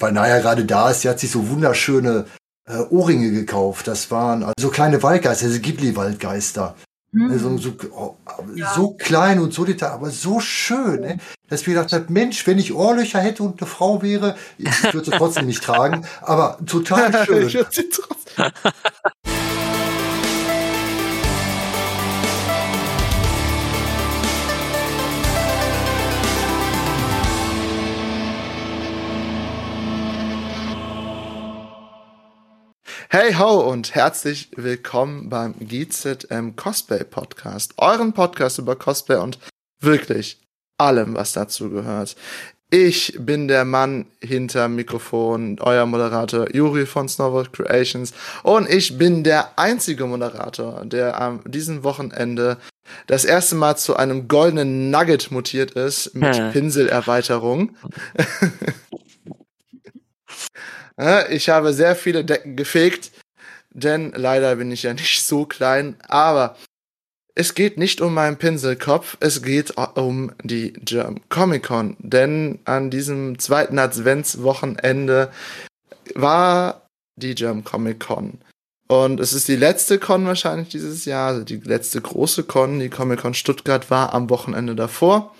[0.00, 2.26] weil Naya gerade da ist, sie hat sich so wunderschöne
[2.68, 3.88] äh, Ohrringe gekauft.
[3.88, 6.74] Das waren also kleine Waldgeister, also Ghibli-Waldgeister.
[7.12, 7.30] Mhm.
[7.30, 8.16] Also so, oh,
[8.54, 8.72] ja.
[8.74, 11.18] so klein und so detail, aber so schön, ne?
[11.48, 15.10] dass ich gedacht habe, Mensch, wenn ich Ohrlöcher hätte und eine Frau wäre, ich würde
[15.10, 17.66] sie trotzdem nicht tragen, aber total schön.
[33.10, 39.38] Hey ho und herzlich willkommen beim GZM Cosplay Podcast, euren Podcast über Cosplay und
[39.80, 40.42] wirklich
[40.76, 42.16] allem, was dazu gehört.
[42.68, 49.24] Ich bin der Mann hinter Mikrofon, euer Moderator Juri von Snowboard Creations und ich bin
[49.24, 52.58] der einzige Moderator, der am diesem Wochenende
[53.06, 56.52] das erste Mal zu einem goldenen Nugget mutiert ist mit hm.
[56.52, 57.74] Pinselerweiterung.
[61.30, 63.12] Ich habe sehr viele Decken gefegt,
[63.70, 65.96] denn leider bin ich ja nicht so klein.
[66.08, 66.56] Aber
[67.34, 71.96] es geht nicht um meinen Pinselkopf, es geht um die German Comic Con.
[72.00, 75.30] Denn an diesem zweiten Adventswochenende
[76.14, 78.38] war die German Comic Con.
[78.88, 82.80] Und es ist die letzte Con wahrscheinlich dieses Jahr, also die letzte große Con.
[82.80, 85.36] Die Comic Con Stuttgart war am Wochenende davor.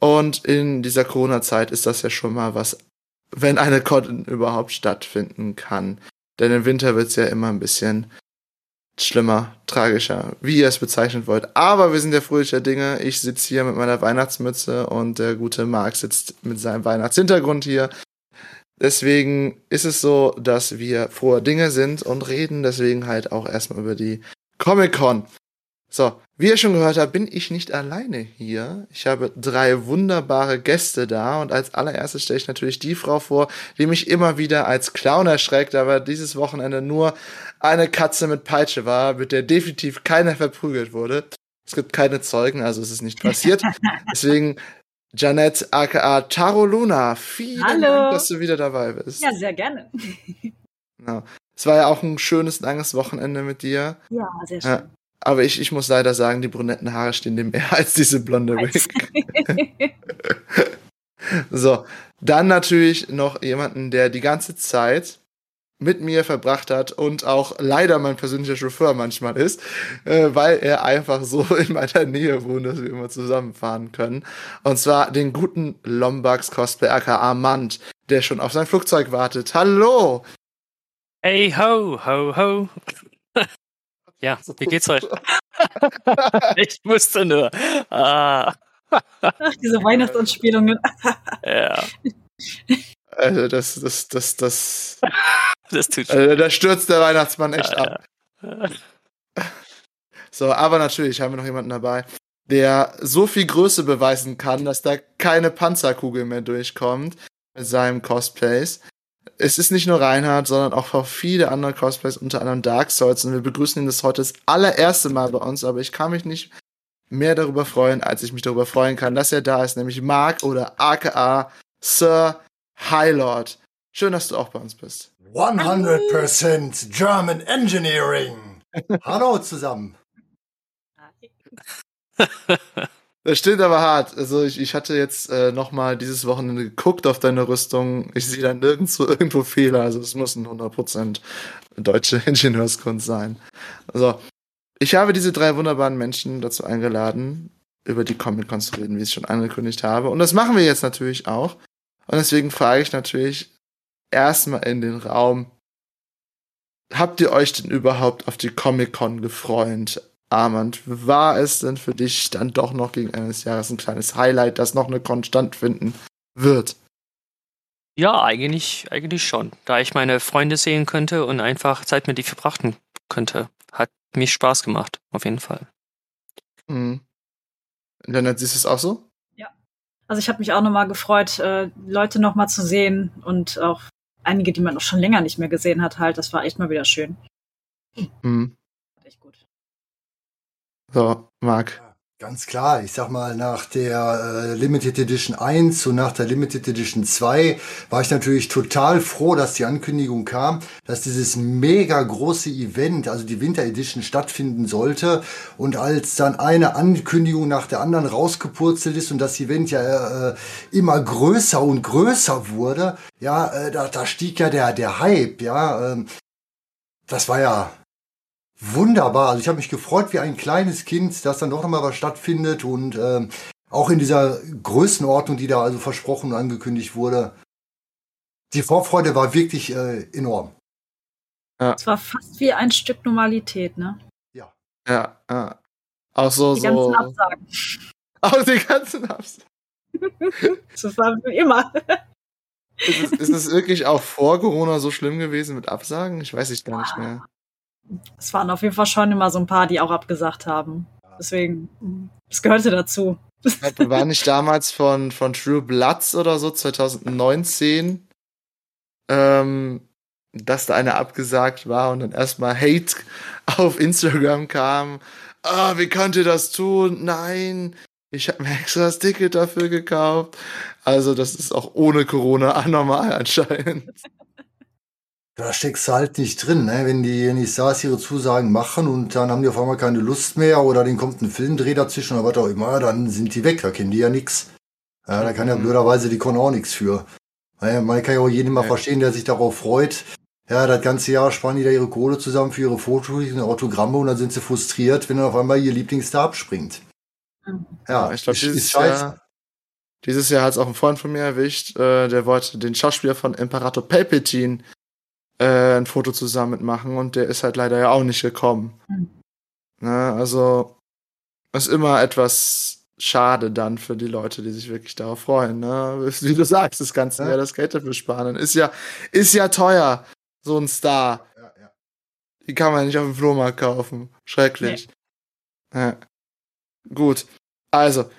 [0.00, 2.76] Und in dieser Corona-Zeit ist das ja schon mal was
[3.34, 5.98] wenn eine Con überhaupt stattfinden kann.
[6.38, 8.06] Denn im Winter wird's ja immer ein bisschen
[8.98, 11.56] schlimmer, tragischer, wie ihr es bezeichnen wollt.
[11.56, 13.00] Aber wir sind ja fröhlicher Dinge.
[13.02, 17.90] Ich sitze hier mit meiner Weihnachtsmütze und der gute Marc sitzt mit seinem Weihnachtshintergrund hier.
[18.80, 23.80] Deswegen ist es so, dass wir frohe Dinge sind und reden deswegen halt auch erstmal
[23.80, 24.20] über die
[24.58, 25.24] Comic-Con.
[25.94, 28.86] So, wie ihr schon gehört habt, bin ich nicht alleine hier.
[28.90, 33.48] Ich habe drei wunderbare Gäste da und als allererstes stelle ich natürlich die Frau vor,
[33.76, 37.12] die mich immer wieder als Clown erschreckt, aber dieses Wochenende nur
[37.60, 41.24] eine Katze mit Peitsche war, mit der definitiv keiner verprügelt wurde.
[41.66, 43.62] Es gibt keine Zeugen, also es ist nicht passiert.
[44.10, 44.56] Deswegen
[45.14, 47.82] Janet aka Taro Luna, vielen Hallo.
[47.82, 49.22] Dank, dass du wieder dabei bist.
[49.22, 49.90] Ja, sehr gerne.
[50.96, 51.22] Genau.
[51.54, 53.96] Es war ja auch ein schönes, langes Wochenende mit dir.
[54.08, 54.70] Ja, sehr schön.
[54.70, 54.90] Ja.
[55.24, 58.56] Aber ich, ich muss leider sagen, die brunetten Haare stehen dem mehr als diese blonde
[58.56, 58.88] Wig.
[61.50, 61.84] so,
[62.20, 65.18] dann natürlich noch jemanden, der die ganze Zeit
[65.78, 69.60] mit mir verbracht hat und auch leider mein persönlicher Chauffeur manchmal ist,
[70.04, 74.24] äh, weil er einfach so in meiner Nähe wohnt, dass wir immer zusammenfahren können.
[74.62, 79.54] Und zwar den guten Lombax Cosplay aka Armand, der schon auf sein Flugzeug wartet.
[79.54, 80.24] Hallo!
[81.24, 82.68] Hey ho, ho, ho.
[84.22, 85.02] Ja, wie geht's euch?
[86.56, 87.50] ich musste nur.
[87.90, 88.54] Ah.
[89.20, 90.78] Ach, diese Weihnachtsanspielungen.
[91.44, 91.82] ja.
[93.10, 95.00] Also das, das, das, das.
[95.70, 96.18] Das tut schon.
[96.18, 98.04] Also da stürzt der Weihnachtsmann echt ja, ab.
[98.42, 98.68] Ja.
[100.30, 102.04] So, aber natürlich haben wir noch jemanden dabei,
[102.44, 107.16] der so viel Größe beweisen kann, dass da keine Panzerkugel mehr durchkommt
[107.56, 108.82] mit seinem Cosplays
[109.38, 113.24] es ist nicht nur Reinhard, sondern auch viele andere Cosplays, unter anderem Dark Souls.
[113.24, 116.24] Und wir begrüßen ihn das heute das allererste Mal bei uns, aber ich kann mich
[116.24, 116.50] nicht
[117.08, 120.42] mehr darüber freuen, als ich mich darüber freuen kann, dass er da ist, nämlich Mark
[120.42, 122.40] oder aka Sir
[122.78, 123.58] Highlord.
[123.92, 125.12] Schön, dass du auch bei uns bist.
[125.34, 128.62] 100% German Engineering.
[129.02, 129.96] Hallo zusammen.
[133.24, 134.16] Das stimmt aber hart.
[134.16, 138.10] Also ich, ich hatte jetzt äh, nochmal dieses Wochenende geguckt auf deine Rüstung.
[138.14, 139.82] Ich sehe da nirgendwo irgendwo Fehler.
[139.82, 141.20] Also es muss ein 100%
[141.76, 143.36] deutsche Ingenieurskunst sein.
[143.92, 144.18] Also
[144.80, 147.50] ich habe diese drei wunderbaren Menschen dazu eingeladen,
[147.84, 150.10] über die Comic-Cons zu reden, wie ich es schon angekündigt habe.
[150.10, 151.54] Und das machen wir jetzt natürlich auch.
[152.06, 153.54] Und deswegen frage ich natürlich
[154.10, 155.46] erstmal in den Raum,
[156.92, 160.02] habt ihr euch denn überhaupt auf die Comic-Con gefreut?
[160.32, 164.16] Armand, war es denn für dich dann doch noch gegen Ende des Jahres ein kleines
[164.16, 165.94] Highlight, das noch eine Konstant finden
[166.34, 166.76] wird?
[167.96, 169.52] Ja, eigentlich, eigentlich schon.
[169.66, 172.76] Da ich meine Freunde sehen könnte und einfach Zeit mit die verbrachten
[173.08, 173.50] könnte.
[173.70, 175.66] Hat mich Spaß gemacht, auf jeden Fall.
[176.68, 177.00] Mhm.
[178.06, 179.04] Lennart, siehst du es auch so?
[179.36, 179.48] Ja.
[180.08, 183.82] Also ich habe mich auch nochmal gefreut, äh, Leute nochmal zu sehen und auch
[184.24, 186.16] einige, die man auch schon länger nicht mehr gesehen hat, halt.
[186.16, 187.16] Das war echt mal wieder schön.
[188.22, 188.56] Mhm.
[190.92, 191.80] So, Marc.
[192.18, 196.68] Ganz klar, ich sag mal, nach der äh, Limited Edition 1 und nach der Limited
[196.68, 197.58] Edition 2
[197.90, 203.24] war ich natürlich total froh, dass die Ankündigung kam, dass dieses mega große Event, also
[203.24, 205.24] die Winter Edition, stattfinden sollte.
[205.56, 210.34] Und als dann eine Ankündigung nach der anderen rausgepurzelt ist und das Event ja äh,
[210.70, 215.92] immer größer und größer wurde, ja, äh, da, da stieg ja der, der Hype, ja.
[215.92, 216.06] Ähm,
[217.08, 217.72] das war ja
[218.62, 219.30] wunderbar.
[219.30, 222.64] Also ich habe mich gefreut wie ein kleines Kind, dass dann doch nochmal was stattfindet
[222.64, 223.30] und ähm,
[223.70, 227.34] auch in dieser Größenordnung, die da also versprochen und angekündigt wurde.
[228.54, 230.54] Die Vorfreude war wirklich äh, enorm.
[231.60, 231.74] Ja.
[231.74, 233.98] Es war fast wie ein Stück Normalität, ne?
[234.34, 234.52] Ja.
[234.86, 235.58] Ja, ja.
[236.14, 236.90] Auch so, die so.
[236.90, 237.46] ganzen Absagen.
[238.20, 239.50] Auch die ganzen Absagen.
[240.70, 241.72] das war wie immer.
[242.76, 246.20] Ist es, ist es wirklich auch vor Corona so schlimm gewesen mit Absagen?
[246.20, 247.22] Ich weiß es gar nicht mehr
[248.18, 250.86] es waren auf jeden Fall schon immer so ein paar, die auch abgesagt haben.
[251.18, 251.68] Deswegen,
[252.28, 253.18] es gehörte dazu.
[253.78, 258.06] War nicht damals von, von True Bloods oder so, 2019,
[259.10, 259.80] ähm,
[260.32, 262.96] dass da einer abgesagt war und dann erstmal Hate
[263.56, 265.00] auf Instagram kam.
[265.42, 267.04] Ah, wie könnt ihr das tun?
[267.04, 267.74] Nein,
[268.12, 270.38] ich habe mir extra das Ticket dafür gekauft.
[270.84, 273.90] Also, das ist auch ohne Corona anormal anscheinend.
[275.42, 276.86] Da steckst du halt nicht drin, ne?
[276.86, 279.98] wenn die, wenn die Stars ihre Zusagen machen und dann haben die auf einmal keine
[279.98, 283.42] Lust mehr oder denen kommt ein Filmdreh dazwischen oder was auch immer, dann sind die
[283.42, 284.50] weg, da kennen die ja nix.
[285.08, 285.62] Ja, da kann ja mhm.
[285.62, 287.06] blöderweise die Con auch nichts für.
[287.60, 288.68] Ja, man kann ja auch jeden mal ja.
[288.68, 290.04] verstehen, der sich darauf freut.
[290.48, 293.98] Ja, das ganze Jahr sparen die da ihre Kohle zusammen für ihre Fotos und Autogramme
[293.98, 296.82] und dann sind sie frustriert, wenn dann auf einmal ihr Lieblingsstar abspringt.
[297.44, 297.66] Mhm.
[297.88, 299.20] Ja, ich glaube, dieses, Jahr,
[300.04, 303.16] dieses Jahr hat es auch ein Freund von mir erwischt, äh, der wollte den Schauspieler
[303.16, 304.58] von Imperator Palpatine
[305.42, 308.80] äh, ein Foto zusammen mitmachen und der ist halt leider ja auch nicht gekommen.
[308.88, 309.10] Mhm.
[309.80, 310.76] Ne, also
[311.54, 315.60] ist immer etwas schade dann für die Leute, die sich wirklich darauf freuen.
[315.60, 316.12] Ne?
[316.20, 318.36] Wie du sagst, das Ganze ja das Geld dafür sparen.
[318.36, 318.70] Ist ja,
[319.10, 320.06] ist ja teuer,
[320.44, 321.26] so ein Star.
[321.36, 321.72] Ja, ja.
[322.46, 324.14] Die kann man nicht auf dem Flohmarkt kaufen.
[324.24, 324.88] Schrecklich.
[325.74, 325.80] Nee.
[325.80, 325.96] Ja.
[326.94, 327.26] Gut.
[327.72, 328.10] Also,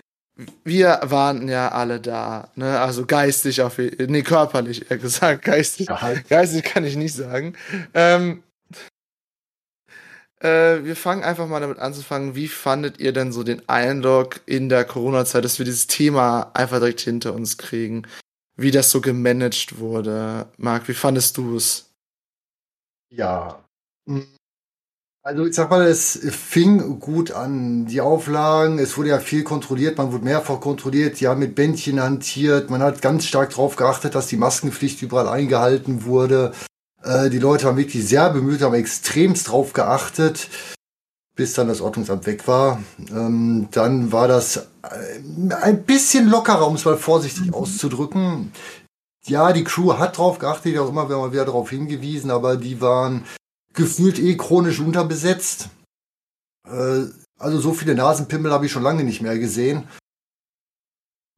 [0.63, 2.79] wir waren ja alle da, ne?
[2.79, 5.43] Also geistig auf nee, körperlich eher gesagt.
[5.45, 5.87] Geistig,
[6.27, 7.55] geistig kann ich nicht sagen.
[7.93, 8.41] Ähm,
[10.39, 12.35] äh, wir fangen einfach mal damit anzufangen.
[12.35, 16.79] Wie fandet ihr denn so den Eindruck in der Corona-Zeit, dass wir dieses Thema einfach
[16.79, 18.07] direkt hinter uns kriegen?
[18.55, 20.47] Wie das so gemanagt wurde?
[20.57, 21.91] Marc, wie fandest du es?
[23.09, 23.63] Ja,
[25.23, 27.85] also ich sag mal, es fing gut an.
[27.85, 32.69] Die Auflagen, es wurde ja viel kontrolliert, man wurde mehrfach kontrolliert, ja mit Bändchen hantiert,
[32.69, 36.51] man hat ganz stark darauf geachtet, dass die Maskenpflicht überall eingehalten wurde.
[37.03, 40.49] Äh, die Leute haben wirklich sehr bemüht, haben extremst drauf geachtet,
[41.35, 42.83] bis dann das Ordnungsamt weg war.
[43.09, 47.53] Ähm, dann war das äh, ein bisschen lockerer, um es mal vorsichtig mhm.
[47.53, 48.51] auszudrücken.
[49.25, 53.23] Ja, die Crew hat drauf geachtet, auch immer wieder, wieder darauf hingewiesen, aber die waren
[53.73, 55.69] gefühlt eh chronisch unterbesetzt.
[56.67, 57.05] Äh,
[57.39, 59.87] also so viele Nasenpimmel habe ich schon lange nicht mehr gesehen.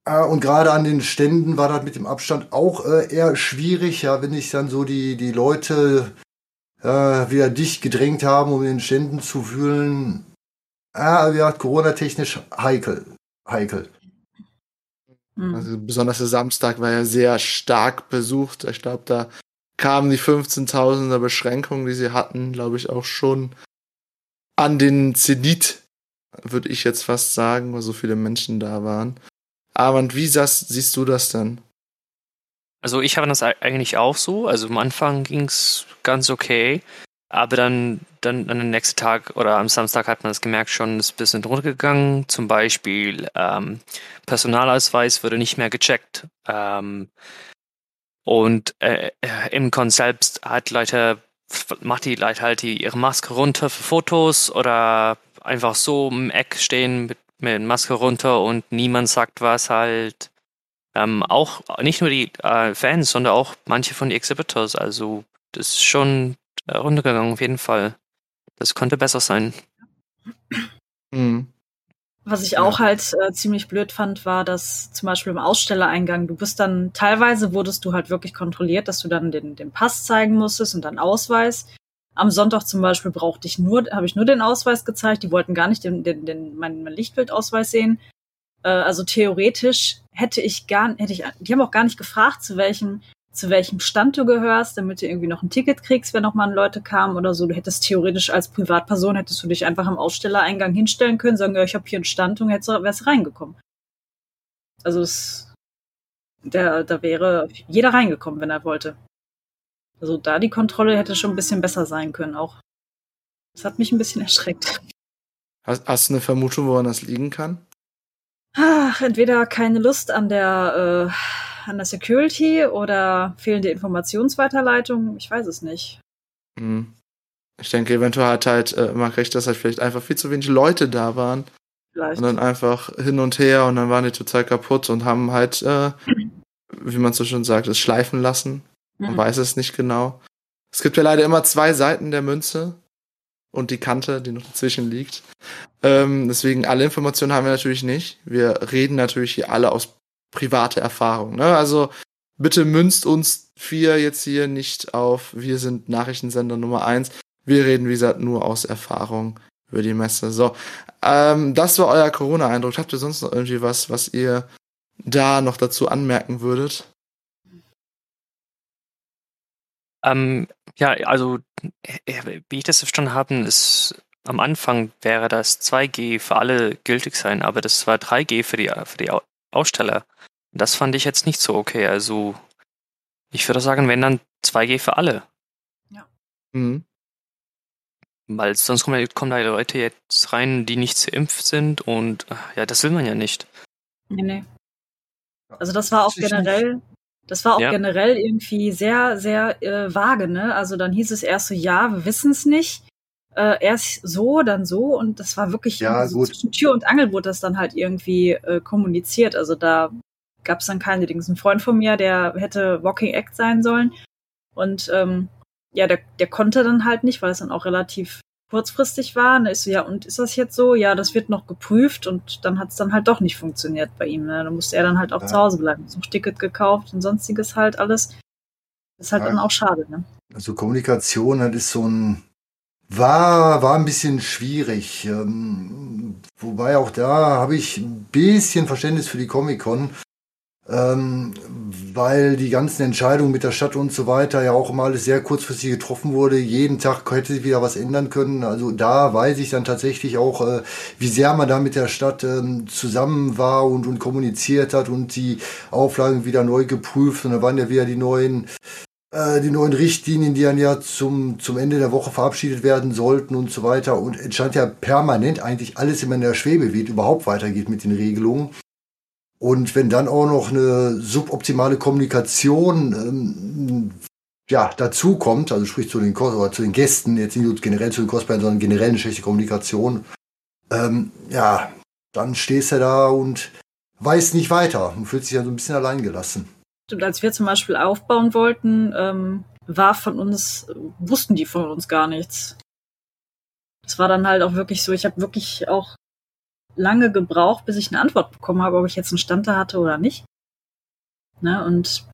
[0.06, 4.04] Äh, und gerade an den Ständen war das mit dem Abstand auch äh, eher schwierig,
[4.04, 6.12] ja, wenn ich dann so die, die Leute
[6.82, 10.26] äh, wieder dicht gedrängt haben, um in den Ständen zu wühlen.
[10.96, 13.06] Ja, ja, Corona-technisch heikel.
[13.48, 13.90] Heikel.
[15.38, 18.64] Also besonders der Samstag war ja sehr stark besucht.
[18.64, 19.30] Ich glaube, da
[19.77, 23.51] kamen die 15.000er Beschränkungen, die sie hatten, glaube ich, auch schon
[24.56, 25.81] an den Zenit,
[26.44, 29.19] würde ich jetzt fast sagen, weil so viele Menschen da waren.
[29.74, 31.60] Aber wie das, siehst du das denn?
[32.81, 34.48] Also ich habe das eigentlich auch so.
[34.48, 36.82] Also am Anfang ging es ganz okay.
[37.29, 41.00] Aber dann, dann an den nächsten Tag oder am Samstag hat man es gemerkt, schon
[41.00, 42.29] ist ein bisschen runtergegangen.
[42.29, 43.82] Zum Beispiel ähm,
[44.25, 46.27] Personalausweis wurde nicht mehr gecheckt.
[46.48, 47.10] Ähm,
[48.25, 51.22] und äh, äh, im Con selbst hat Leute,
[51.82, 56.55] macht die Leute halt die, ihre Maske runter für Fotos oder einfach so im Eck
[56.58, 60.32] stehen mit, mit Maske runter und niemand sagt was halt.
[60.96, 64.75] Ähm, auch nicht nur die äh, Fans, sondern auch manche von den Exhibitors.
[64.75, 67.96] Also das ist schon äh, runtergegangen auf jeden Fall.
[68.58, 69.53] Das konnte besser sein.
[71.12, 71.48] Mhm.
[72.27, 76.36] Was ich auch halt äh, ziemlich blöd fand, war, dass zum Beispiel im Ausstellereingang, du
[76.36, 80.34] bist dann, teilweise wurdest du halt wirklich kontrolliert, dass du dann den, den Pass zeigen
[80.34, 81.67] musstest und dann Ausweis.
[82.15, 85.22] Am Sonntag zum Beispiel brauchte ich nur, habe ich nur den Ausweis gezeigt.
[85.22, 88.00] Die wollten gar nicht den, den, den, mein, mein Lichtbildausweis sehen.
[88.63, 92.58] Äh, also theoretisch hätte ich gar, hätte ich, die haben auch gar nicht gefragt, zu
[92.58, 93.01] welchem
[93.36, 96.82] zu welchem Stand du gehörst, damit du irgendwie noch ein Ticket kriegst, wenn nochmal Leute
[96.82, 97.46] kamen oder so.
[97.46, 101.63] Du hättest theoretisch als Privatperson, hättest du dich einfach am Ausstellereingang hinstellen können, sagen, ja,
[101.63, 103.56] ich habe hier einen Stand und jetzt wärst reingekommen.
[104.84, 105.54] Also es,
[106.44, 108.96] der, da wäre jeder reingekommen, wenn er wollte.
[110.00, 112.60] Also da die Kontrolle hätte schon ein bisschen besser sein können auch.
[113.54, 114.82] Das hat mich ein bisschen erschreckt.
[115.65, 117.65] Hast, hast du eine Vermutung, woran das liegen kann?
[118.54, 125.15] Ach, entweder keine Lust an der, äh, an der Security oder fehlende Informationsweiterleitung.
[125.17, 126.00] Ich weiß es nicht.
[126.60, 126.93] Hm.
[127.62, 130.48] Ich denke, eventuell hat halt äh, Mark recht, dass halt vielleicht einfach viel zu wenig
[130.48, 131.45] Leute da waren.
[131.93, 132.17] Vielleicht.
[132.17, 135.62] Und dann einfach hin und her und dann waren die total kaputt und haben halt,
[135.62, 135.91] äh,
[136.81, 138.63] wie man so schon sagt, es schleifen lassen.
[138.98, 139.17] Man mhm.
[139.17, 140.22] weiß es nicht genau.
[140.74, 142.75] Es gibt ja leider immer zwei Seiten der Münze
[143.51, 145.24] und die Kante, die noch dazwischen liegt.
[145.84, 148.19] Ähm, deswegen alle Informationen haben wir natürlich nicht.
[148.25, 149.95] Wir reden natürlich hier alle aus
[150.36, 151.36] privater Erfahrung.
[151.36, 151.58] Ne?
[151.58, 151.89] Also
[152.38, 157.10] bitte münzt uns vier jetzt hier nicht auf, wir sind Nachrichtensender Nummer eins.
[157.46, 159.39] Wir reden, wie gesagt, nur aus Erfahrung
[159.72, 160.32] über die Messe.
[160.32, 160.56] So,
[161.01, 162.77] ähm, das war euer Corona-Eindruck.
[162.77, 164.48] Habt ihr sonst noch irgendwie was, was ihr
[164.98, 166.86] da noch dazu anmerken würdet?
[170.04, 171.39] Ähm, ja, also
[172.06, 173.96] äh, wie ich das verstanden habe, ist
[174.27, 178.72] am Anfang wäre das 2G für alle gültig sein, aber das war 3G für die,
[178.86, 179.12] für die
[179.51, 180.06] Aussteller.
[180.56, 181.86] Das fand ich jetzt nicht so okay.
[181.86, 182.34] Also
[183.32, 185.24] ich würde sagen, wenn dann 2G für alle.
[185.90, 186.08] Ja.
[186.54, 186.86] Mhm.
[188.28, 192.84] Weil sonst kommen, kommen da Leute jetzt rein, die nicht geimpft sind und ja, das
[192.84, 193.46] will man ja nicht.
[194.10, 194.44] Nee, nee.
[195.50, 196.82] Also das war auch generell,
[197.28, 197.72] das war auch ja.
[197.72, 200.56] generell irgendwie sehr, sehr äh, vage, ne?
[200.56, 202.84] Also dann hieß es erst so, ja, wir wissen es nicht.
[203.36, 207.12] Äh, erst so, dann so und das war wirklich ja, so zwischen Tür und Angel
[207.12, 209.36] wurde das dann halt irgendwie äh, kommuniziert.
[209.36, 209.92] Also da
[210.46, 211.28] gab es dann keine Dings.
[211.28, 213.92] Ein Freund von mir, der hätte Walking Act sein sollen
[214.54, 215.28] und ähm,
[215.74, 219.38] ja, der, der konnte dann halt nicht, weil es dann auch relativ kurzfristig war.
[219.38, 220.75] Und ist so, ja, und ist das jetzt so?
[220.75, 224.06] Ja, das wird noch geprüft und dann hat es dann halt doch nicht funktioniert bei
[224.08, 224.25] ihm.
[224.25, 224.44] Ne?
[224.44, 225.28] Da musste er dann halt auch ja.
[225.28, 225.84] zu Hause bleiben.
[225.88, 228.16] So ein Ticket gekauft und sonstiges halt alles.
[228.98, 229.30] ist halt ja.
[229.30, 230.04] dann auch schade, ne?
[230.34, 232.24] Also Kommunikation, das ist so ein
[232.88, 235.06] war, war ein bisschen schwierig.
[235.06, 239.90] Ähm, wobei auch da habe ich ein bisschen Verständnis für die Comic-Con
[240.67, 241.34] ähm,
[241.93, 245.22] weil die ganzen Entscheidungen mit der Stadt und so weiter ja auch immer alles sehr
[245.22, 246.38] kurzfristig getroffen wurde.
[246.38, 248.43] Jeden Tag hätte sich wieder was ändern können.
[248.43, 250.62] Also da weiß ich dann tatsächlich auch, äh,
[250.98, 255.15] wie sehr man da mit der Stadt ähm, zusammen war und, und kommuniziert hat und
[255.15, 255.38] die
[255.69, 257.25] Auflagen wieder neu geprüft.
[257.25, 258.48] Und da waren ja wieder die neuen
[259.12, 263.36] äh, die neuen Richtlinien, die dann ja zum, zum Ende der Woche verabschiedet werden sollten
[263.36, 264.00] und so weiter.
[264.00, 267.69] Und es scheint ja permanent eigentlich alles immer in der Schwebe, wie es überhaupt weitergeht
[267.69, 268.50] mit den Regelungen.
[269.39, 273.92] Und wenn dann auch noch eine suboptimale Kommunikation ähm,
[274.50, 277.92] ja, dazu kommt, also sprich zu den, oder zu den Gästen, jetzt nicht nur generell
[277.92, 280.06] zu den Cosplayern, sondern generell eine schlechte Kommunikation,
[280.72, 281.72] ähm, ja,
[282.13, 283.51] dann stehst du da und
[284.00, 286.48] weißt nicht weiter und fühlst dich ja so ein bisschen alleingelassen.
[286.92, 290.68] Und als wir zum Beispiel aufbauen wollten, ähm, war von uns,
[291.00, 292.58] wussten die von uns gar nichts.
[293.84, 295.96] Das war dann halt auch wirklich so, ich habe wirklich auch
[296.75, 299.79] lange gebraucht, bis ich eine Antwort bekommen habe, ob ich jetzt einen Stand da hatte
[299.79, 300.25] oder nicht.
[301.41, 302.08] Ne, und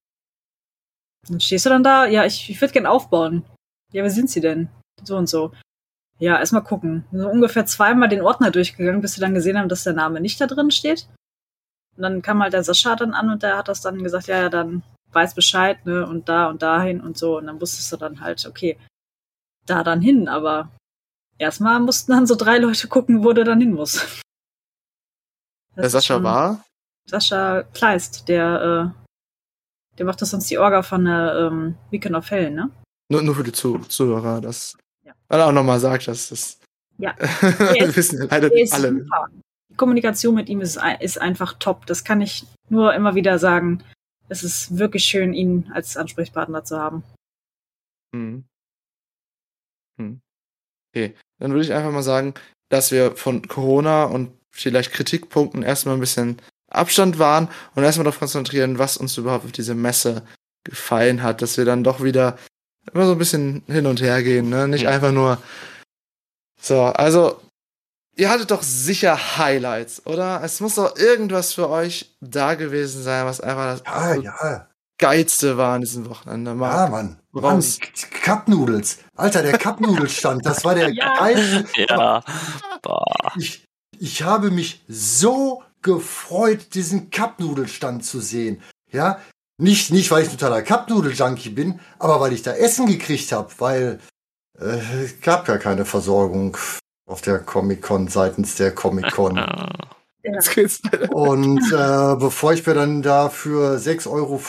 [1.28, 3.44] dann stehst du dann da, ja, ich, ich würde gern aufbauen.
[3.92, 4.70] Ja, wer sind sie denn?
[5.04, 5.52] So und so.
[6.20, 7.06] Ja, erstmal gucken.
[7.12, 10.40] So ungefähr zweimal den Ordner durchgegangen, bis sie dann gesehen haben, dass der Name nicht
[10.40, 11.08] da drin steht.
[11.98, 14.38] Und dann kam halt der Sascha dann an und der hat das dann gesagt, ja,
[14.38, 17.38] ja, dann weiß Bescheid, ne, und da und dahin und so.
[17.38, 18.78] Und dann wusstest du dann halt, okay,
[19.66, 20.72] da dann hin, aber
[21.38, 24.22] erstmal mussten dann so drei Leute gucken, wo du dann hin musst.
[25.76, 26.64] Der Sascha war?
[27.06, 32.30] Sascha Kleist, der, äh, der macht das sonst die Orga von der ähm, Weekend of
[32.30, 32.70] Hell, ne?
[33.10, 34.78] Nur, nur für die Zuh Zuhörer, das.
[35.04, 35.14] Ja.
[35.28, 36.60] Weil er auch nochmal sagt, dass das.
[36.98, 37.12] Ja.
[37.18, 38.90] ist, wissen ja leider alle.
[38.90, 39.28] Super.
[39.70, 41.86] Die Kommunikation mit ihm ist, ist einfach top.
[41.86, 43.84] Das kann ich nur immer wieder sagen.
[44.30, 47.04] Es ist wirklich schön, ihn als Ansprechpartner zu haben.
[48.14, 48.46] Hm.
[49.98, 50.22] Hm.
[50.94, 52.34] Okay, dann würde ich einfach mal sagen,
[52.70, 56.38] dass wir von Corona und vielleicht Kritikpunkten erstmal ein bisschen
[56.70, 60.24] Abstand wahren und erstmal darauf konzentrieren, was uns überhaupt auf diese Messe
[60.64, 62.38] gefallen hat, dass wir dann doch wieder
[62.94, 64.68] immer so ein bisschen hin und her gehen, ne?
[64.68, 65.38] Nicht einfach nur
[66.60, 67.42] so, also
[68.16, 70.42] ihr hattet doch sicher Highlights, oder?
[70.44, 74.68] Es muss doch irgendwas für euch da gewesen sein, was einfach das ja, ja.
[74.98, 76.54] geilste war an diesem Wochenende.
[76.54, 77.18] Mal ja, Mann.
[77.34, 79.00] Die Cup Noodles.
[79.16, 81.18] Alter, der Cup Nudelstand, das war der ja.
[81.18, 81.66] geilste.
[81.90, 82.24] Ja.
[82.82, 83.32] Boah.
[83.38, 83.66] Ich,
[84.02, 88.62] ich habe mich so gefreut, diesen Cup-Nudelstand zu sehen.
[88.92, 89.20] Ja,
[89.60, 94.00] Nicht, nicht weil ich totaler Cupnudel-Junkie bin, aber weil ich da Essen gekriegt habe, weil
[94.60, 96.58] äh, es gab ja keine Versorgung
[97.08, 99.40] auf der Comic-Con seitens der Comic-Con.
[100.24, 100.38] Ja.
[101.10, 104.40] Und äh, bevor ich mir dann da für 6,50 Euro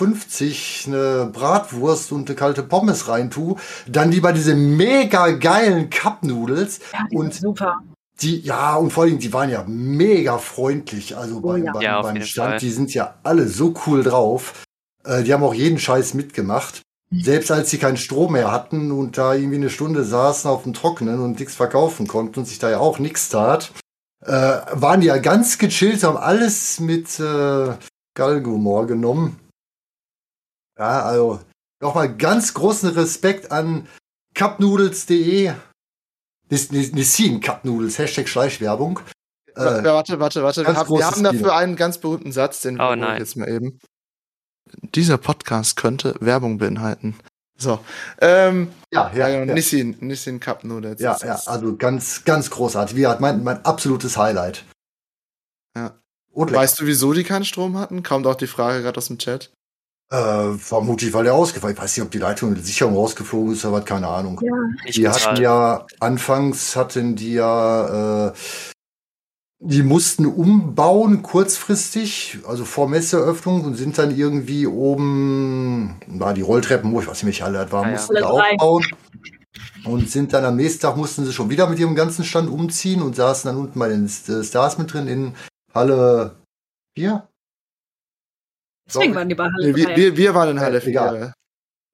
[0.86, 3.56] eine Bratwurst und eine kalte Pommes reintue,
[3.86, 6.80] dann lieber diese mega geilen Cup-Nudels.
[6.92, 7.80] Ja, die und sind super.
[8.20, 11.16] Die, ja, und vor allem, die waren ja mega freundlich.
[11.16, 11.72] Also beim, ja.
[11.72, 12.58] beim, Ja, beim Stand, Fall.
[12.58, 14.64] die sind ja alle so cool drauf.
[15.04, 16.82] Äh, die haben auch jeden Scheiß mitgemacht.
[17.10, 17.20] Mhm.
[17.22, 20.74] Selbst als sie keinen Strom mehr hatten und da irgendwie eine Stunde saßen auf dem
[20.74, 23.72] Trockenen und nichts verkaufen konnten und sich da ja auch nichts tat,
[24.24, 27.74] äh, waren die ja ganz gechillt, haben alles mit äh,
[28.14, 29.40] Galgenhumor genommen.
[30.78, 31.40] Ja, also
[31.80, 33.88] nochmal ganz großen Respekt an
[34.34, 35.52] cupnoodles.de.
[36.52, 39.00] Nis- Nis- Nissin Cupnoodles, Hashtag Schleichwerbung.
[39.54, 40.66] Äh, warte, warte, warte.
[40.66, 41.52] Wir haben, wir haben dafür Kino.
[41.52, 43.78] einen ganz berühmten Satz, den Oh ich jetzt mal eben.
[44.94, 47.16] Dieser Podcast könnte Werbung beinhalten.
[47.56, 47.78] So.
[48.20, 49.40] Ähm, ja, ja, ja, ja.
[49.40, 51.00] genau, Nissin, Nissin Cup Noodles.
[51.00, 52.96] Ja, ja, also ganz, ganz großartig.
[52.96, 54.64] Wie gesagt, mein, mein absolutes Highlight.
[55.74, 55.98] Ja.
[56.32, 56.52] Und.
[56.52, 58.02] Weißt du, wieso die keinen Strom hatten?
[58.02, 59.50] Kommt auch die Frage gerade aus dem Chat.
[60.12, 63.54] Äh, vermutlich, weil der ausgefallen Ich weiß nicht, ob die Leitung in die Sicherung rausgeflogen
[63.54, 64.38] ist, aber keine Ahnung.
[64.44, 64.52] Ja,
[64.92, 65.26] Die bezahlt.
[65.26, 68.32] hatten ja, anfangs hatten die ja, äh,
[69.64, 76.92] die mussten umbauen kurzfristig, also vor Messeöffnung und sind dann irgendwie oben, na, die Rolltreppen,
[76.92, 77.92] wo ich weiß nicht, welche alle das war, Ah, ja.
[77.92, 78.84] mussten da aufbauen.
[79.84, 83.00] Und sind dann am nächsten Tag mussten sie schon wieder mit ihrem ganzen Stand umziehen
[83.02, 85.34] und saßen dann unten bei den äh, Stars mit drin in
[85.74, 86.36] Halle
[86.98, 87.26] 4.
[88.86, 89.96] deswegen waren die bei Halle Nee, wir, 3.
[89.96, 90.90] wir, wir waren in Halle Äh, 4.
[90.90, 91.32] egal.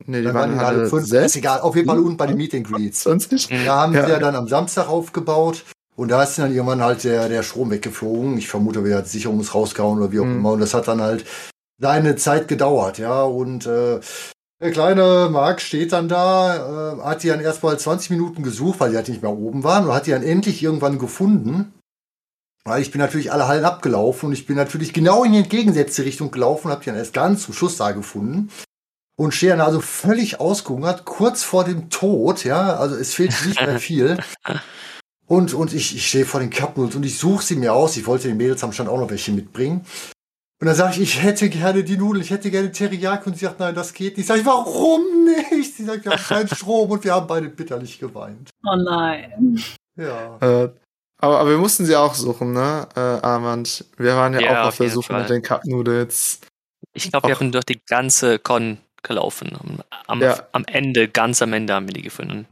[0.07, 1.07] Nee, die Dann waren in Halle 5.
[1.07, 1.27] 6.
[1.27, 3.03] Ist egal, auf jeden Fall unten bei den Meet and Greets.
[3.03, 3.51] Sonst nicht.
[3.51, 4.05] Da haben Ja.
[4.07, 5.65] sie ja dann am Samstag aufgebaut
[5.97, 8.39] und da ist dann irgendwann halt der, der Strom weggeflogen.
[8.39, 10.37] Ich vermute, wer hat die Sicherung ist rausgehauen oder wie auch Mhm.
[10.39, 10.53] immer.
[10.53, 11.25] Und das hat dann halt
[11.81, 13.23] seine Zeit gedauert, ja.
[13.23, 13.99] Und äh,
[14.61, 18.91] der kleine Marc steht dann da, äh, hat die dann erstmal 20 Minuten gesucht, weil
[18.91, 21.73] die halt nicht mehr oben waren und hat die dann endlich irgendwann gefunden.
[22.65, 26.05] Weil ich bin natürlich alle Hallen abgelaufen und ich bin natürlich genau in die entgegengesetzte
[26.05, 28.51] Richtung gelaufen und habe die dann erst ganz zum Schluss da gefunden.
[29.17, 33.61] Und stehe dann also völlig ausgehungert, kurz vor dem Tod, ja, also es fehlt nicht
[33.61, 34.19] mehr viel.
[35.27, 37.97] Und, und ich, ich stehe vor den Cupnoodles und ich suche sie mir aus.
[37.97, 39.85] Ich wollte den Mädels am Stand auch noch welche mitbringen.
[40.61, 43.29] Und dann sage ich, ich hätte gerne die Nudeln, ich hätte gerne Teriyaki.
[43.29, 44.27] Und sie sagt, nein, das geht nicht.
[44.27, 45.77] Sag ich, warum nicht?
[45.77, 48.51] Sie sagt, wir haben keinen Strom und wir haben beide bitterlich geweint.
[48.65, 49.63] Oh nein.
[49.97, 50.39] Ja.
[50.41, 50.71] Äh,
[51.19, 53.85] aber, aber wir mussten sie auch suchen, ne, äh, Armand?
[53.97, 56.41] Wir waren ja, Ja, auch auf der Suche nach den Cup Noodles.
[56.93, 59.57] Ich glaube, wir haben durch die ganze Con gelaufen.
[60.07, 60.47] Am, Ja.
[60.53, 62.47] am Ende, ganz am Ende haben wir die gefunden.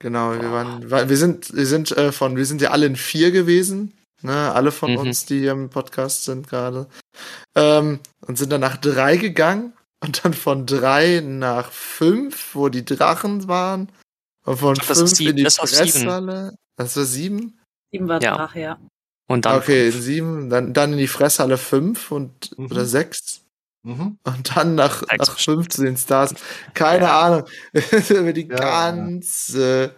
[0.00, 3.30] Genau, wir waren, wir sind, wir sind äh, von, wir sind ja alle in vier
[3.30, 4.98] gewesen, ne, alle von Mhm.
[4.98, 6.88] uns, die hier im Podcast sind gerade,
[7.54, 12.84] ähm, und sind dann nach drei gegangen und dann von drei nach fünf, wo die
[12.84, 13.90] Drachen waren,
[14.44, 15.44] und von Ach, fünf in die.
[15.44, 16.56] Fresshalle.
[16.76, 17.60] Das war sieben?
[17.92, 18.36] Sieben war Ja.
[18.36, 18.78] Drache, ja.
[19.28, 20.04] Und dann okay, in fünf.
[20.04, 22.66] sieben, dann, dann in die Fresshalle fünf und, Mhm.
[22.66, 23.42] oder sechs.
[23.84, 24.18] Mhm.
[24.24, 26.34] Und dann nach, Sechs nach fünf zu den Stars.
[26.74, 27.20] Keine Ja.
[27.20, 27.44] Ahnung.
[28.10, 29.94] Über die Ja, ganze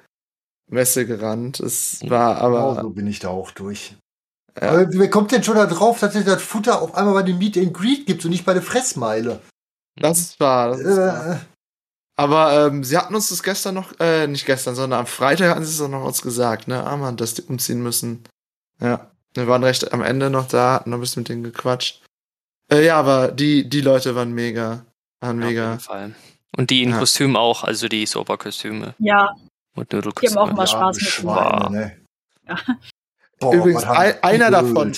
[0.70, 1.60] Messe gerannt.
[1.60, 2.82] Es war Genau aber.
[2.82, 3.96] so bin ich da auch durch.
[4.60, 4.70] Ja.
[4.70, 7.38] Aber wer kommt denn schon da drauf, dass es das Futter auf einmal bei dem
[7.38, 9.40] Meet and Greet gibt und nicht bei der Fressmeile?
[9.96, 10.70] Das war.
[10.70, 11.40] Das ist wahr.
[12.16, 15.64] Aber ähm, sie hatten uns das gestern noch, äh, nicht gestern, sondern am Freitag hatten
[15.64, 18.22] sie es doch noch uns gesagt, ne, Armand, dass die umziehen müssen.
[18.80, 19.10] Ja.
[19.34, 22.02] Wir waren recht am Ende noch da, hatten noch ein bisschen mit denen gequatscht.
[22.70, 24.84] Äh, ja, aber die, die Leute waren mega.
[25.20, 25.68] Waren Ja, auf mega.
[25.70, 26.14] jeden Fall.
[26.56, 26.98] Und die in Ja.
[27.00, 29.34] Kostüm auch, also die Sober-Kostüme Ja,
[29.74, 30.40] und die haben Nudelkostüme.
[30.40, 31.96] auch immer ja, Spaß die mit Schweine, ne?
[32.46, 32.56] Ja.
[33.40, 34.94] Boah, Übrigens, ein- einer davon.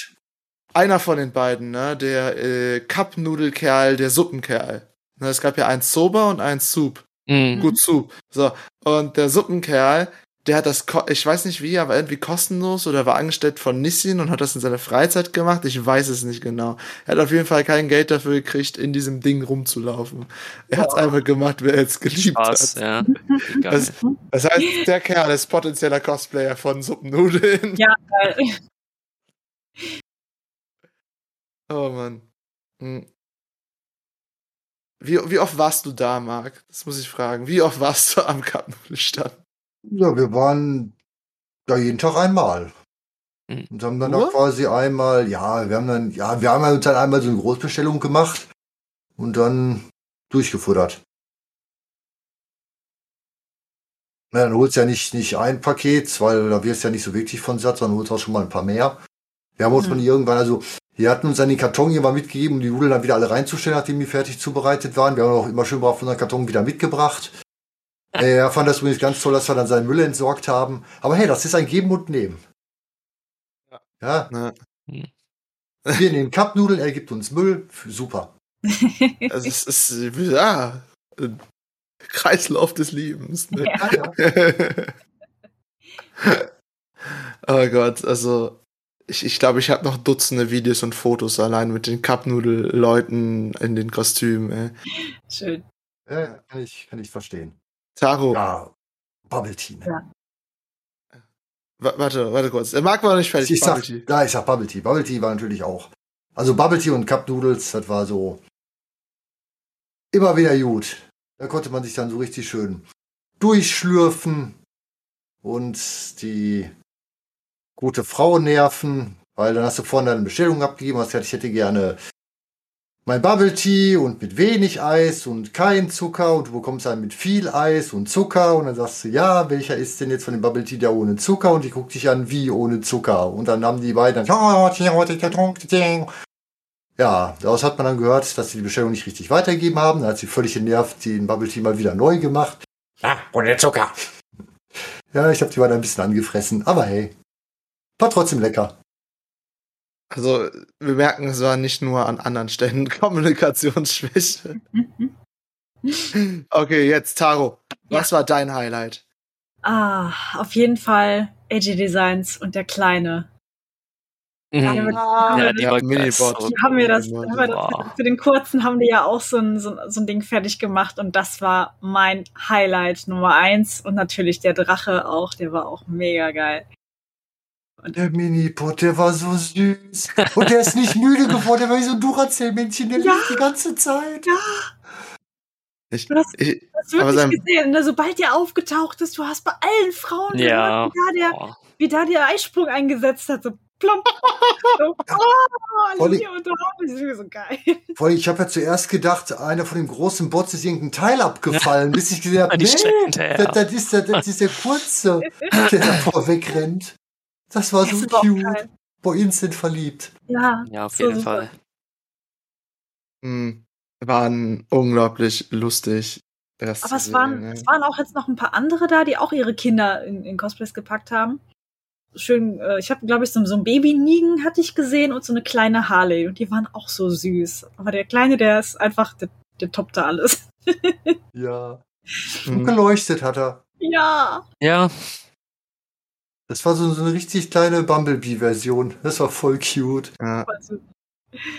[0.75, 4.87] Einer von den beiden, ne, der äh, Cup-Nudelkerl, der Suppenkerl.
[5.19, 7.03] Ne, es gab ja einen Sober und einen Soup.
[7.27, 7.61] Mhm.
[7.61, 8.13] Gut Soup.
[8.31, 8.53] So.
[8.85, 10.09] Und der Suppenkerl,
[10.47, 14.21] der hat das, ich weiß nicht wie, aber irgendwie kostenlos oder war angestellt von Nissin
[14.21, 15.65] und hat das in seiner Freizeit gemacht.
[15.65, 16.77] Ich weiß es nicht genau.
[17.05, 20.27] Er hat auf jeden Fall kein Geld dafür gekriegt, in diesem Ding rumzulaufen.
[20.69, 22.83] Er hat es einfach gemacht, wer es geliebt Spaß, hat.
[22.83, 23.05] ja.
[23.63, 23.93] Das,
[24.31, 27.75] das heißt, der Kerl ist potenzieller Cosplayer von Suppennudeln.
[27.77, 28.37] Ja, geil.
[31.69, 32.23] Oh Mann.
[32.81, 33.07] Hm.
[35.07, 36.65] Wie, wie oft warst du da, Marc?
[36.69, 37.47] Das muss ich fragen.
[37.47, 39.33] Wie oft warst du am Cup-Nudelstand?
[39.91, 40.97] Ja, wir waren
[41.67, 42.73] da jeden Tag einmal.
[43.49, 43.67] Mhm.
[43.71, 46.97] Und haben dann auch quasi einmal, ja, wir haben dann, ja, wir haben uns dann
[46.97, 48.49] einmal so eine Großbestellung gemacht
[49.17, 49.89] und dann
[50.33, 51.01] durchgefuttert.
[54.33, 57.05] Na, dann holst du ja nicht, nicht ein Paket, weil da wirst du ja nicht
[57.05, 58.99] so wirklich von satt, sondern holst auch schon mal ein paar mehr.
[59.57, 59.91] Wir haben uns Mhm.
[59.91, 60.63] von irgendwann, also
[60.99, 63.29] Die hatten uns dann den Karton hier mal mitgegeben, um die Nudeln dann wieder alle
[63.29, 65.17] reinzustellen, nachdem die fertig zubereitet waren.
[65.17, 67.33] Wir haben auch immer schön brav unseren Karton wieder mitgebracht.
[68.13, 70.87] Er fand das übrigens ganz toll, dass wir dann seinen Müll entsorgt haben.
[71.03, 72.39] Aber hey, das ist ein Geben und Nehmen.
[74.01, 74.31] Ja.
[74.33, 74.55] ja.
[75.85, 77.69] Wir nehmen Cup-Nudeln, er gibt uns Müll.
[77.87, 78.35] Super.
[79.31, 80.83] Also es ist, ja,
[81.99, 83.51] Kreislauf des Lebens.
[83.51, 83.65] Ne?
[83.65, 84.13] Ja.
[87.49, 88.61] oh Gott, also
[89.09, 93.53] ich glaube, ich, glaub, ich habe noch Dutzende Videos und Fotos allein mit den Cup-Nudel-Leuten
[93.55, 94.51] in den Kostümen.
[94.51, 94.71] Ey.
[95.29, 95.65] Schön.
[96.11, 97.59] Ja, kann ich, kann ich verstehen.
[97.95, 98.35] Taro.
[98.35, 98.75] Ja,
[99.29, 99.77] Bubble Tea.
[99.77, 99.87] Ne?
[99.87, 101.23] Ja.
[101.79, 102.71] Warte, warte kurz.
[102.71, 103.51] Der Marc war noch nicht fertig.
[103.51, 104.81] Ich sag, ja, ich sag Bubble Tea.
[104.81, 105.91] Bubble Tea war natürlich auch.
[106.35, 108.43] Also Bubble Tea und Cup Noodles, das war so
[110.13, 110.97] immer wieder gut.
[111.39, 112.83] Da konnte man sich dann so richtig schön
[113.39, 114.55] durchschlürfen
[115.43, 116.71] und die
[117.77, 121.51] gute Frau nerven, weil dann hast du vorne deine Bestellung abgegeben, hast gesagt, ich hätte
[121.51, 121.97] gerne
[123.09, 127.15] mein Bubble Tea und mit wenig Eis und kein Zucker und du bekommst einen mit
[127.15, 130.41] viel Eis und Zucker und dann sagst du, ja, welcher ist denn jetzt von dem
[130.41, 131.53] Bubble Tea der ohne Zucker?
[131.53, 133.31] Und die guckt dich an, wie ohne Zucker?
[133.31, 134.37] Und dann haben die beiden dann,
[136.99, 140.11] ja, daraus hat man dann gehört, dass sie die Bestellung nicht richtig weitergegeben haben, dann
[140.11, 142.65] hat sie völlig genervt den Bubble Tea mal wieder neu gemacht.
[143.01, 143.93] Ja, ohne Zucker.
[145.13, 147.15] Ja, ich habe die beiden ein bisschen angefressen, aber hey,
[147.99, 148.79] war trotzdem lecker.
[150.09, 150.49] Also,
[150.81, 154.61] wir merken, es war nicht nur an anderen Stellen Kommunikationsschwäche.
[156.51, 157.59] okay, jetzt Taro.
[157.89, 158.19] Was ja.
[158.19, 159.05] war dein Highlight?
[159.63, 163.29] Ah, auf jeden Fall AG Designs und der Kleine.
[164.53, 164.63] Mhm.
[164.93, 166.49] Ja, die, die Minibot.
[166.49, 169.39] Die haben wir das, haben wir das für den kurzen haben die ja auch so
[169.39, 173.97] ein, so, so ein Ding fertig gemacht und das war mein Highlight Nummer eins und
[173.97, 176.65] natürlich der Drache auch, der war auch mega geil.
[177.85, 180.09] Der Minipot, der war so süß.
[180.35, 183.13] Und der ist nicht müde geworden, der war wie so ein Duracell-Männchen, der ja.
[183.13, 184.27] liegt die ganze Zeit.
[184.27, 184.39] Ja.
[185.91, 187.85] Ich, du hast, ich, hast wirklich sein, gesehen, ne?
[187.85, 190.89] sobald der aufgetaucht ist, du hast bei allen Frauen ja.
[190.89, 193.45] gehört, wie, da der, wie da der Eisprung eingesetzt hat.
[193.45, 194.05] So plump.
[194.79, 196.19] So, oh, Voll,
[197.15, 197.59] so geil.
[197.95, 201.93] Voll, ich habe ja zuerst gedacht, einer von den großen Bots ist irgendein Teil abgefallen,
[201.93, 202.65] bis ich gesehen habe, nee,
[203.37, 205.21] das, das, ist der, das ist der kurze,
[205.71, 206.97] der davor wegrennt.
[207.51, 208.69] Das war so cute.
[209.03, 210.13] Boah, instant verliebt.
[210.27, 211.37] Ja, ja auf so jeden super.
[211.37, 211.51] Fall.
[213.23, 213.65] Mhm.
[214.05, 216.21] Waren unglaublich lustig.
[216.61, 217.53] Aber es waren, ne?
[217.53, 220.37] es waren auch jetzt noch ein paar andere da, die auch ihre Kinder in, in
[220.39, 221.41] Cosplays gepackt haben.
[222.15, 225.35] Schön, äh, ich habe, glaube ich, so, so ein Baby-Nigen hatte ich gesehen und so
[225.35, 226.27] eine kleine Harley.
[226.27, 227.67] Und die waren auch so süß.
[227.77, 229.29] Aber der Kleine, der ist einfach, der,
[229.61, 230.49] der toppt da alles.
[231.35, 231.83] ja.
[232.47, 233.65] Und geleuchtet hat er.
[233.79, 234.47] Ja.
[234.61, 234.89] Ja.
[236.49, 238.95] Das war so, so eine richtig kleine Bumblebee-Version.
[239.03, 240.13] Das war voll cute.
[240.21, 240.45] Ja.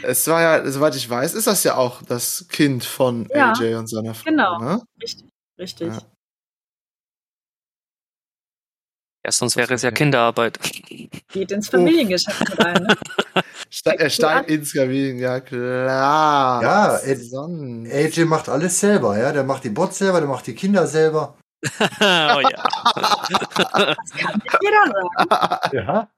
[0.02, 3.76] Es war ja, soweit ich weiß, ist das ja auch das Kind von ja, AJ
[3.76, 4.30] und seiner Frau.
[4.30, 4.60] Genau.
[4.60, 4.82] Ne?
[5.00, 5.28] Richtig.
[5.60, 5.88] Richtig.
[5.90, 6.02] Ja.
[9.26, 10.58] ja sonst wäre es ja Kinderarbeit.
[11.32, 12.84] Geht ins Familiengeschäft mit rein.
[12.84, 12.96] Ne?
[13.98, 16.64] er steigt ins Kamin, ja klar.
[16.64, 19.32] Ja, AJ macht alles selber, ja.
[19.32, 21.38] Der macht die Bots selber, der macht die Kinder selber.
[21.80, 22.64] oh ja.
[22.94, 25.76] das kann nicht jeder sagen.
[25.76, 26.10] Ja.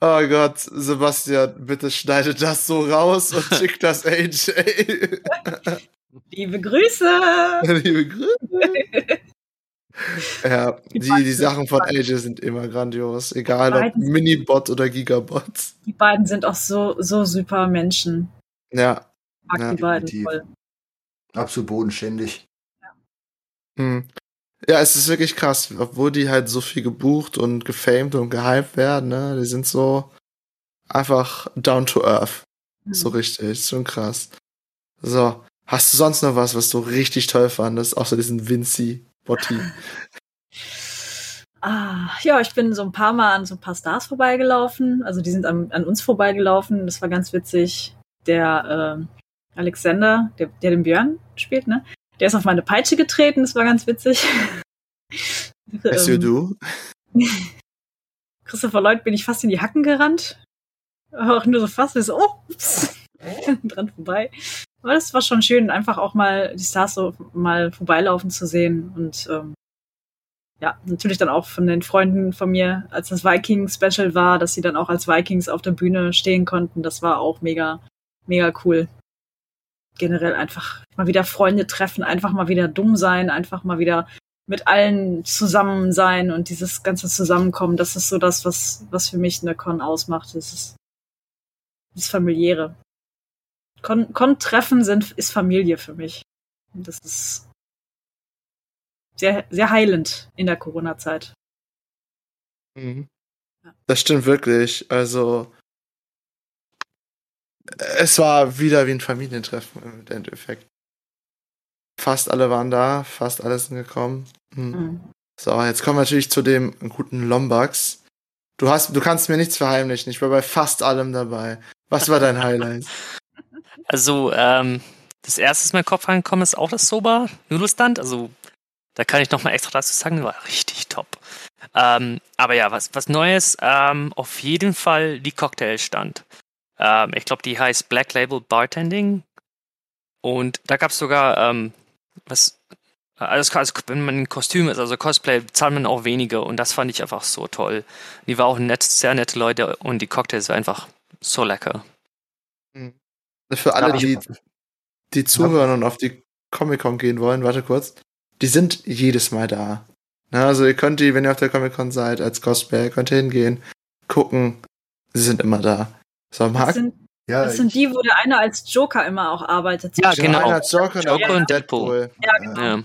[0.00, 4.52] Oh Gott, Sebastian, bitte schneide das so raus und schick das AJ.
[6.30, 7.20] Liebe Grüße.
[7.62, 9.18] Liebe Grüße.
[10.44, 15.76] Ja, die, die, Sachen von AJ sind immer grandios, egal ob Minibot oder Gigabots.
[15.86, 18.28] Die beiden sind auch so, so super Menschen.
[18.70, 19.06] Ja.
[19.44, 20.44] Mag ja, die beiden voll.
[21.32, 22.46] Absolut bodenständig.
[23.78, 24.08] Hm.
[24.68, 28.76] Ja, es ist wirklich krass, obwohl die halt so viel gebucht und gefamed und gehypt
[28.76, 29.36] werden, ne?
[29.38, 30.10] Die sind so
[30.88, 32.44] einfach down to earth.
[32.84, 32.94] Mhm.
[32.94, 34.30] So richtig, schon krass.
[35.02, 39.60] So, hast du sonst noch was, was du richtig toll fandest, außer diesen Vinci Botti?
[41.60, 45.02] ah, ja, ich bin so ein paar Mal an so ein paar Stars vorbeigelaufen.
[45.02, 46.86] Also die sind an, an uns vorbeigelaufen.
[46.86, 47.94] Das war ganz witzig.
[48.26, 51.84] Der äh, Alexander, der, der den Björn spielt, ne?
[52.20, 54.24] Der ist auf meine Peitsche getreten, das war ganz witzig.
[55.84, 56.54] As you do.
[58.44, 60.40] Christopher Lloyd bin ich fast in die Hacken gerannt.
[61.12, 62.96] Auch nur so fast, so, oh, ups,
[63.64, 64.30] dran vorbei.
[64.82, 68.92] Aber das war schon schön, einfach auch mal die Stars so mal vorbeilaufen zu sehen.
[68.94, 69.54] Und ähm,
[70.60, 74.60] ja, natürlich dann auch von den Freunden von mir, als das Viking-Special war, dass sie
[74.60, 76.82] dann auch als Vikings auf der Bühne stehen konnten.
[76.82, 77.80] Das war auch mega,
[78.26, 78.88] mega cool
[79.98, 84.06] generell einfach mal wieder Freunde treffen, einfach mal wieder dumm sein, einfach mal wieder
[84.46, 89.18] mit allen zusammen sein und dieses ganze Zusammenkommen, das ist so das, was, was für
[89.18, 90.34] mich eine Con ausmacht.
[90.34, 90.76] Das ist
[91.94, 92.76] das Familiäre.
[93.82, 96.22] Con-Treffen sind, ist Familie für mich.
[96.74, 97.48] Und das ist
[99.16, 101.32] sehr, sehr heilend in der Corona-Zeit.
[102.76, 103.08] Mhm.
[103.86, 104.90] Das stimmt wirklich.
[104.90, 105.52] Also,
[107.98, 110.66] es war wieder wie ein Familientreffen im Endeffekt.
[112.00, 114.26] Fast alle waren da, fast alle sind gekommen.
[114.54, 114.64] Mhm.
[114.64, 115.00] Mhm.
[115.40, 118.02] So, jetzt kommen wir natürlich zu dem guten Lombax.
[118.58, 120.10] Du hast, du kannst mir nichts verheimlichen.
[120.10, 121.58] Ich war bei fast allem dabei.
[121.88, 122.86] Was war dein Highlight?
[123.88, 124.80] Also, ähm,
[125.22, 128.00] das erste, was mir in den Kopf reingekommen ist, auch das Soba Nudelstand.
[128.00, 128.30] Also,
[128.94, 131.06] da kann ich nochmal extra dazu sagen, war richtig top.
[131.72, 136.24] Ähm, aber ja, was, was Neues, ähm, auf jeden Fall die Cocktailstand.
[136.78, 139.22] Ähm, ich glaube, die heißt Black Label Bartending.
[140.20, 141.72] Und da gab es sogar, ähm,
[142.26, 142.58] was,
[143.16, 146.44] also, also, wenn man ein Kostüm ist, also Cosplay, zahlt man auch weniger.
[146.44, 147.84] Und das fand ich einfach so toll.
[148.26, 150.88] Die war auch nett, sehr nette Leute und die Cocktails waren einfach
[151.20, 151.84] so lecker.
[152.74, 152.94] Mhm.
[153.52, 154.18] Für alle, die,
[155.14, 157.94] die zuhören und auf die Comic-Con gehen wollen, warte kurz.
[158.42, 159.86] Die sind jedes Mal da.
[160.30, 163.18] Na, also ihr könnt die, wenn ihr auf der Comic-Con seid, als Cosplayer, könnt ihr
[163.18, 163.62] hingehen,
[164.08, 164.58] gucken.
[165.12, 165.92] Sie sind immer da.
[166.36, 166.66] So, Marc?
[166.66, 166.94] Das sind,
[167.30, 169.94] ja, das sind die, wo der eine als Joker immer auch arbeitet.
[169.96, 170.44] Ja, genau.
[170.44, 172.10] Einer als Joker, Joker und Deadpool.
[172.22, 172.60] Ja, genau.
[172.60, 172.82] Ja.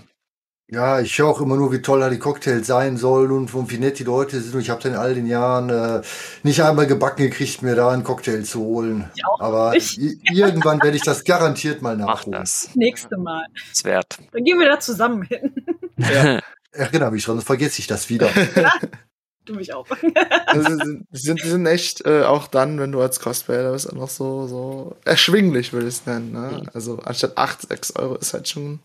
[0.70, 3.76] Ja, ich höre auch immer nur, wie toll da die Cocktails sein sollen und wie
[3.76, 4.54] nett die Leute sind.
[4.54, 6.00] Und ich habe dann in all den Jahren äh,
[6.44, 9.10] nicht einmal gebacken gekriegt, mir da einen Cocktail zu holen.
[9.38, 12.30] Aber irgendwann werde ich das garantiert mal nachholen.
[12.30, 12.70] Mach das.
[12.74, 13.44] Nächste Mal.
[13.70, 14.16] Ist wert.
[14.32, 15.52] Dann gehen wir da zusammen hin.
[15.98, 16.40] Ja.
[16.72, 18.30] Erinnere mich dran, sonst vergesse ich das wieder.
[18.56, 18.72] Ja,
[19.44, 19.86] du mich auch.
[20.46, 24.46] also, sind, sind, sind echt äh, auch dann, wenn du als Cosplayer bist, noch so,
[24.46, 26.32] so erschwinglich, würde ich es nennen.
[26.32, 26.64] Ne?
[26.74, 28.80] Also anstatt 8, 6 Euro ist halt schon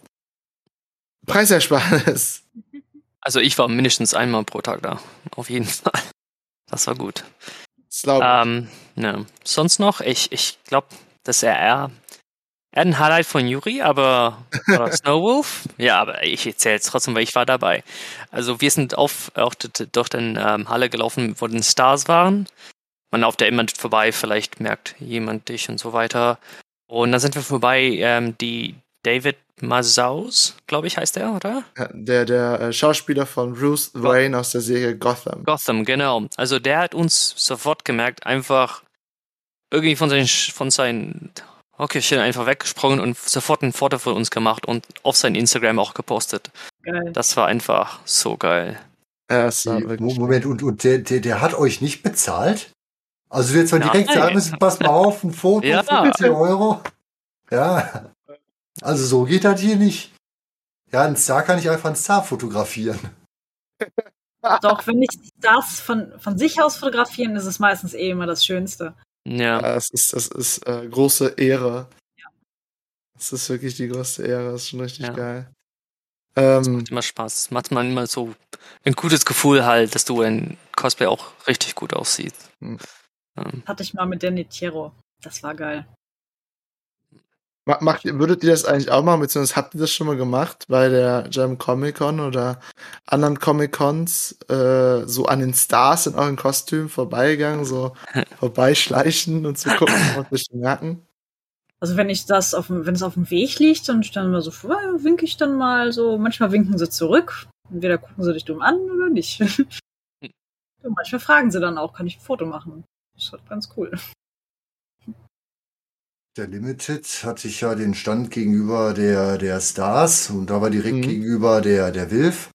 [1.25, 2.43] Preisersparnis.
[3.21, 4.99] Also ich war mindestens einmal pro Tag da.
[5.35, 6.01] Auf jeden Fall.
[6.69, 7.23] Das war gut.
[7.89, 9.25] Das glaube ähm, ne.
[9.43, 10.87] Sonst noch, ich, ich glaube,
[11.23, 11.91] dass er eher
[12.77, 15.63] er hat ein Highlight von Yuri, aber oder Snowwolf.
[15.79, 17.83] Ja, aber ich erzähle es trotzdem, weil ich war dabei.
[18.29, 22.45] Also wir sind auf, auch durch den ähm, Halle gelaufen, wo den Stars waren.
[23.09, 26.37] Man auf der immer vorbei, vielleicht merkt jemand dich und so weiter.
[26.87, 31.63] Und dann sind wir vorbei, ähm, die David Mazaus, glaube ich, heißt der, oder?
[31.79, 35.43] Ja, der, der äh, Schauspieler von Bruce Wayne aus der Serie Gotham.
[35.45, 36.27] Gotham, genau.
[36.35, 38.83] Also der hat uns sofort gemerkt, einfach
[39.71, 41.31] irgendwie von seinen, von seinen
[41.77, 45.93] Hockeychen einfach weggesprungen und sofort ein Foto von uns gemacht und auf sein Instagram auch
[45.93, 46.51] gepostet.
[46.83, 47.11] Geil.
[47.13, 48.79] Das war einfach so geil.
[49.29, 49.49] Ja,
[49.99, 52.71] Moment, und, und der, der, der hat euch nicht bezahlt?
[53.29, 55.83] Also du jetzt mal direkt sagen müssen, pass mal auf, ein Foto, ja.
[55.83, 56.81] 15 Euro.
[57.51, 58.11] Ja.
[58.81, 60.13] Also so geht das hier nicht.
[60.91, 62.99] Ja, ein Star kann ich einfach einen Star fotografieren.
[64.61, 65.09] Doch, wenn ich
[65.39, 68.93] Stars von, von sich aus fotografieren, ist es meistens eh immer das Schönste.
[69.27, 69.61] Ja.
[69.61, 71.87] ja das ist, das ist äh, große Ehre.
[72.17, 72.27] Ja.
[73.15, 75.13] Das ist wirklich die größte Ehre, das ist schon richtig ja.
[75.13, 75.51] geil.
[76.35, 77.33] Ähm, das macht immer Spaß.
[77.33, 78.33] Das macht man immer so
[78.85, 82.51] ein gutes Gefühl halt, dass du in Cosplay auch richtig gut aussiehst.
[82.61, 82.77] Hm.
[83.37, 83.63] Ähm.
[83.65, 84.93] Hatte ich mal mit der Nitiro.
[85.21, 85.85] Das war geil.
[87.81, 90.87] Macht, würdet ihr das eigentlich auch machen, beziehungsweise habt ihr das schon mal gemacht bei
[90.87, 92.61] der German Comic Con oder
[93.05, 97.93] anderen Comic Cons, äh, so an den Stars in euren Kostümen vorbeigegangen, so
[98.39, 101.05] vorbeischleichen und zu gucken und sich merken?
[101.81, 104.41] Also wenn ich das auf wenn es auf dem Weg liegt und ich dann mal
[104.41, 108.45] so vorbei, winke ich dann mal so, manchmal winken sie zurück, entweder gucken sie dich
[108.45, 109.41] dumm an oder nicht.
[110.21, 112.85] und manchmal fragen sie dann auch, kann ich ein Foto machen?
[113.13, 113.91] Das ist halt ganz cool.
[116.37, 120.97] Der Limited hatte ich ja den Stand gegenüber der, der Stars und da war direkt
[120.97, 121.01] mhm.
[121.01, 122.51] gegenüber der, der Wilf.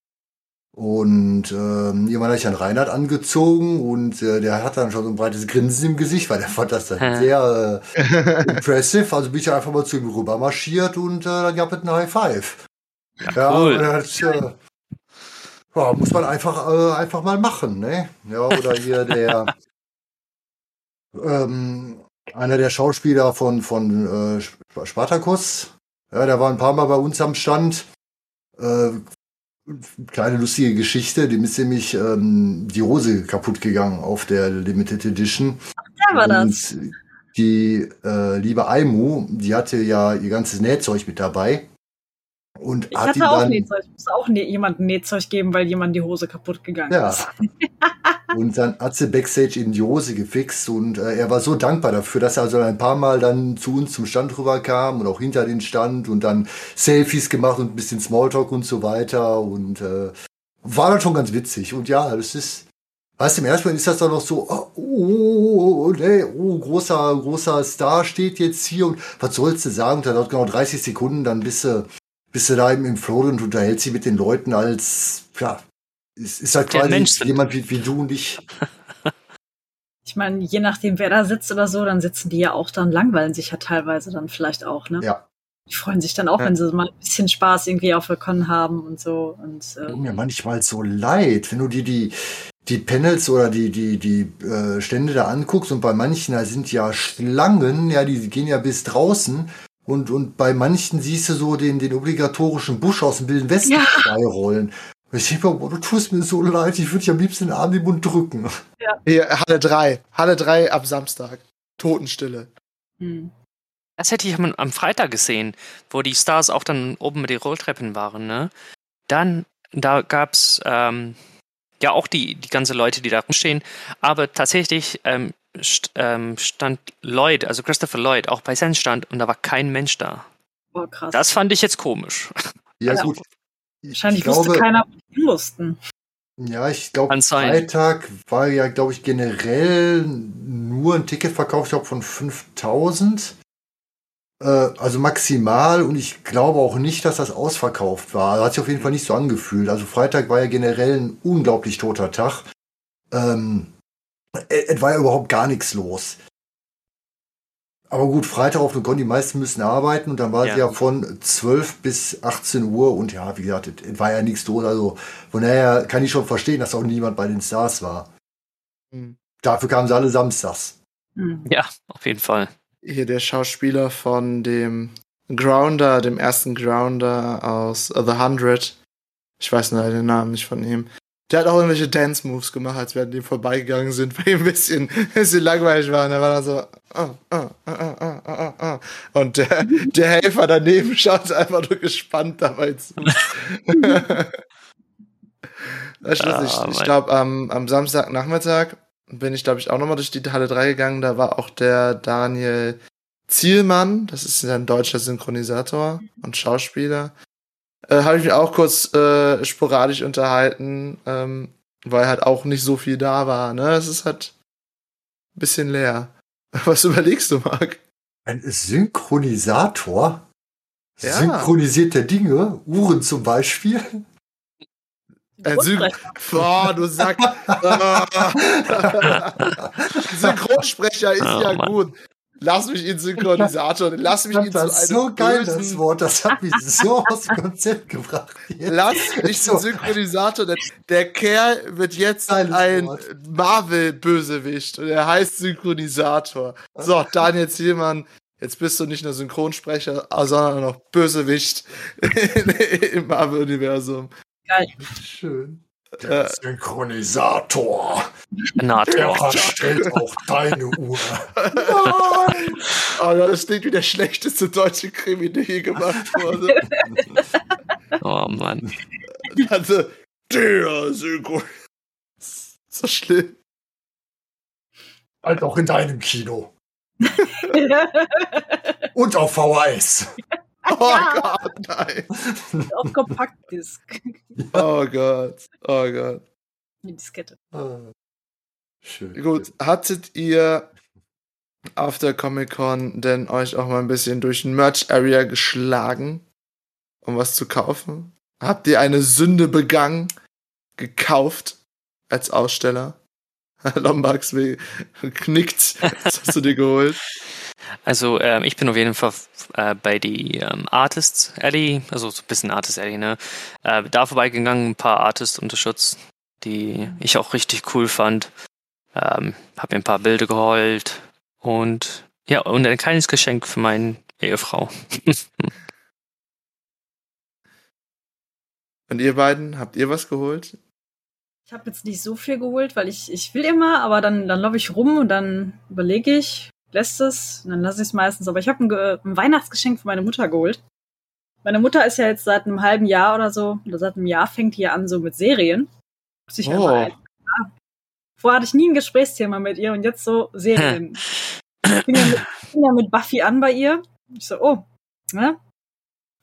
[0.71, 5.09] Und ähm, jemand hat sich an Reinhard angezogen und äh, der hat dann schon so
[5.11, 9.17] ein breites Grinsen im Gesicht, weil der fand das dann sehr äh, impressive.
[9.17, 11.91] Also bin ich einfach mal zu ihm rüber marschiert und äh, dann gab es einen
[11.91, 12.67] High Five.
[13.21, 13.85] Ja, ja cool.
[13.85, 14.53] Hat, äh,
[15.75, 18.09] ja, muss man einfach, äh, einfach mal machen, ne?
[18.31, 19.47] Ja, oder hier der
[21.21, 22.02] ähm,
[22.35, 25.75] einer der Schauspieler von, von äh, Spartacus.
[26.13, 27.87] Ja, der war ein paar Mal bei uns am Stand.
[28.59, 28.91] Äh,
[30.09, 35.59] kleine lustige Geschichte, dem ist nämlich ähm, die Hose kaputt gegangen auf der Limited Edition.
[36.09, 36.77] Ach, war das.
[37.37, 41.69] Die äh, liebe Aimu, die hatte ja ihr ganzes Nähzeug mit dabei.
[42.61, 43.81] Und ich hat hatte auch dann, Nähzeug.
[43.83, 47.11] Ich musste auch ne jemandem Nähzeug geben, weil jemand die Hose kaputt gegangen ja.
[47.11, 47.27] ist.
[48.37, 51.93] und dann hat sie Backstage in die Hose gefixt und äh, er war so dankbar
[51.93, 55.07] dafür, dass er also ein paar Mal dann zu uns zum Stand rüber kam und
[55.07, 59.41] auch hinter den Stand und dann Selfies gemacht und ein bisschen Smalltalk und so weiter
[59.41, 60.11] und äh,
[60.63, 61.75] war dann schon ganz witzig.
[61.75, 62.67] Und ja, das ist,
[63.19, 67.21] Weißt du, im ersten Moment ist das doch noch so, oh, oh, nee, oh, großer,
[67.23, 69.99] großer Star steht jetzt hier und was sollst du sagen?
[69.99, 71.85] Und dann dauert genau 30 Sekunden, dann bist du,
[72.33, 75.61] bist du da im, im Flow und unterhältst dich mit den Leuten als, ja,
[76.19, 78.39] ist, ist halt quasi jemand wie, wie du und ich.
[80.05, 82.91] Ich meine, je nachdem, wer da sitzt oder so, dann sitzen die ja auch dann,
[82.91, 85.01] langweilen sich ja teilweise dann vielleicht auch, ne?
[85.03, 85.29] Ja.
[85.71, 86.47] Die freuen sich dann auch, ja.
[86.47, 89.39] wenn sie mal ein bisschen Spaß irgendwie auf der Con haben und so.
[89.41, 92.13] Und, äh, Tut mir manchmal so leid, wenn du dir die,
[92.69, 96.73] die Panels oder die, die, die äh, Stände da anguckst und bei manchen, da sind
[96.73, 99.49] ja Schlangen, ja, die gehen ja bis draußen.
[99.85, 103.73] Und, und bei manchen siehst du so den, den obligatorischen Busch aus dem Wilden Westen
[103.73, 103.81] ja.
[103.81, 104.73] freirollen.
[105.13, 107.53] Ich denke mir, boah, du tust mir so leid, ich würde dich am liebsten den
[107.53, 108.49] Arm im Mund drücken.
[108.81, 109.01] Ja.
[109.05, 110.01] Hier, Halle 3.
[110.13, 111.41] Halle 3 ab Samstag.
[111.77, 112.49] Totenstille.
[112.99, 113.31] Hm.
[113.97, 115.55] Das hätte ich am Freitag gesehen,
[115.91, 118.51] wo die Stars auch dann oben mit den Rolltreppen waren, ne?
[119.07, 121.15] Dann, da gab's ähm,
[121.83, 123.63] ja auch die, die ganze Leute, die da rumstehen,
[124.01, 129.35] aber tatsächlich ähm, stand Lloyd, also Christopher Lloyd, auch bei seinem Stand und da war
[129.35, 130.25] kein Mensch da.
[130.73, 131.13] Boah, krass.
[131.13, 132.31] Das fand ich jetzt komisch.
[132.81, 133.19] Ja, gut.
[133.83, 135.79] Wahrscheinlich ich wusste glaube, keiner, was sie mussten.
[136.37, 142.03] Ja, ich glaube, Freitag war ja, glaube ich, generell nur ein Ticketverkauf, ich glaube, von
[142.03, 143.37] 5000.
[144.43, 145.83] Äh, also maximal.
[145.83, 148.41] Und ich glaube auch nicht, dass das ausverkauft war.
[148.41, 149.69] Hat sich auf jeden Fall nicht so angefühlt.
[149.69, 152.45] Also Freitag war ja generell ein unglaublich toter Tag.
[153.13, 153.72] Ähm,
[154.49, 156.19] es war ja überhaupt gar nichts los.
[157.93, 160.53] Aber gut, Freitag auf dem Con, die meisten müssen arbeiten und dann war ja.
[160.53, 164.49] es ja von 12 bis 18 Uhr und ja, wie gesagt, es war ja nichts
[164.49, 164.65] los.
[164.65, 164.97] Also
[165.31, 168.09] von daher kann ich schon verstehen, dass auch niemand bei den Stars war.
[168.93, 169.19] Mhm.
[169.43, 170.79] Dafür kamen sie alle samstags.
[171.15, 171.45] Mhm.
[171.51, 172.49] Ja, auf jeden Fall.
[172.83, 174.95] Hier der Schauspieler von dem
[175.29, 178.75] Grounder, dem ersten Grounder aus The Hundred.
[179.39, 180.89] Ich weiß nur den Namen nicht von ihm.
[181.33, 184.45] Der hat auch irgendwelche Dance-Moves gemacht, als wir an dem vorbeigegangen sind, weil ihm ein
[184.45, 186.05] bisschen, ein bisschen langweilig war.
[186.05, 186.63] Und er war dann so,
[186.95, 188.79] oh, oh, oh, oh, oh,
[189.19, 192.95] Und der, der Helfer daneben schaut einfach nur gespannt dabei zu.
[196.05, 198.75] Ah, ich glaube, am, am Samstagnachmittag
[199.07, 201.01] bin ich, glaube ich, auch nochmal durch die Halle 3 gegangen.
[201.01, 202.81] Da war auch der Daniel
[203.29, 207.13] Zielmann, das ist ein deutscher Synchronisator und Schauspieler
[207.89, 211.49] äh, habe ich mich auch kurz äh, sporadisch unterhalten, ähm,
[211.85, 213.55] weil halt auch nicht so viel da war.
[213.55, 213.73] Ne?
[213.73, 214.33] Es ist halt
[215.37, 216.09] ein bisschen leer.
[216.65, 217.79] Was überlegst du, Marc?
[218.25, 220.29] Ein Synchronisator?
[221.01, 221.13] Ja.
[221.13, 222.61] Synchronisiert der Dinge?
[222.67, 223.81] Uhren zum Beispiel?
[225.45, 225.83] Ein Syn
[226.35, 227.19] oh, du Sack.
[230.21, 231.95] Synchronsprecher ist ja gut.
[232.43, 236.01] Lass mich in Synchronisator, lass mich in so Das ist so geil, bösen, das Wort,
[236.01, 238.35] das hat mich so aus dem Konzept gebracht.
[238.49, 238.71] Jetzt.
[238.71, 239.53] Lass mich so.
[239.53, 240.57] in Synchronisator, der,
[240.89, 242.89] der Kerl wird jetzt Geiles ein
[243.29, 246.55] Marvel-Bösewicht und er heißt Synchronisator.
[246.75, 248.07] So, Daniel Zielmann,
[248.41, 251.65] jetzt bist du nicht nur Synchronsprecher, sondern auch noch Bösewicht
[252.93, 254.11] im Marvel-Universum.
[254.47, 254.67] Geil.
[255.03, 255.65] Schön.
[256.01, 258.05] Der äh, Synchronisator.
[258.55, 258.95] Nator.
[258.95, 260.99] Der erstellt auch deine Uhr.
[261.37, 262.63] Nein!
[262.99, 266.61] Aber das klingt wie der schlechteste deutsche Krimi, der je gemacht wurde.
[268.01, 268.73] oh Mann.
[269.51, 269.85] Also,
[270.33, 271.43] der Synchron.
[272.19, 273.37] So schlimm.
[275.23, 276.55] Halt auch in deinem Kino.
[278.95, 280.15] Und auf VHS.
[280.71, 281.37] Oh ja.
[281.43, 282.71] Gott, nein.
[282.77, 283.81] Auf Kompaktdisk.
[284.55, 286.23] Oh Gott, oh Gott.
[286.83, 287.39] Die Diskette.
[287.51, 287.93] Ah,
[288.81, 289.23] schön.
[289.23, 290.71] Gut, hattet ihr
[291.75, 296.27] auf der Comic-Con denn euch auch mal ein bisschen durch den Merch-Area geschlagen,
[297.01, 298.13] um was zu kaufen?
[298.43, 300.09] Habt ihr eine Sünde begangen,
[300.77, 301.59] gekauft
[302.09, 302.99] als Aussteller?
[303.75, 304.35] Lombax
[305.15, 305.77] knickt.
[306.05, 306.97] Was hast du dir geholt?
[307.85, 309.13] Also ähm, ich bin auf jeden Fall
[309.55, 313.17] äh, bei die ähm, Artists Alley, also so ein bisschen Artist Alley, ne?
[313.63, 315.99] Äh, da vorbeigegangen, ein paar Artists unterstützt,
[316.45, 318.31] die ich auch richtig cool fand.
[318.95, 321.01] Ähm, hab mir ein paar Bilder geholt
[321.39, 324.69] und ja, und ein kleines Geschenk für meine Ehefrau.
[328.91, 330.59] und ihr beiden, habt ihr was geholt?
[331.45, 334.41] Ich habe jetzt nicht so viel geholt, weil ich, ich will immer, aber dann, dann
[334.41, 338.29] laufe ich rum und dann überlege ich, lässt es, dann lasse ich es meistens.
[338.29, 338.71] Aber ich habe ein,
[339.05, 340.63] ein, Weihnachtsgeschenk für meine Mutter geholt.
[341.45, 344.27] Meine Mutter ist ja jetzt seit einem halben Jahr oder so, oder seit einem Jahr
[344.27, 345.69] fängt die an so mit Serien.
[346.35, 346.67] Ich oh.
[346.67, 347.53] Ein, ja.
[348.19, 350.93] Vorher hatte ich nie ein Gesprächsthema mit ihr und jetzt so Serien.
[350.95, 353.83] ich fing ja, mit, fing ja mit Buffy an bei ihr.
[354.15, 354.65] Ich so, oh,
[355.13, 355.37] ne?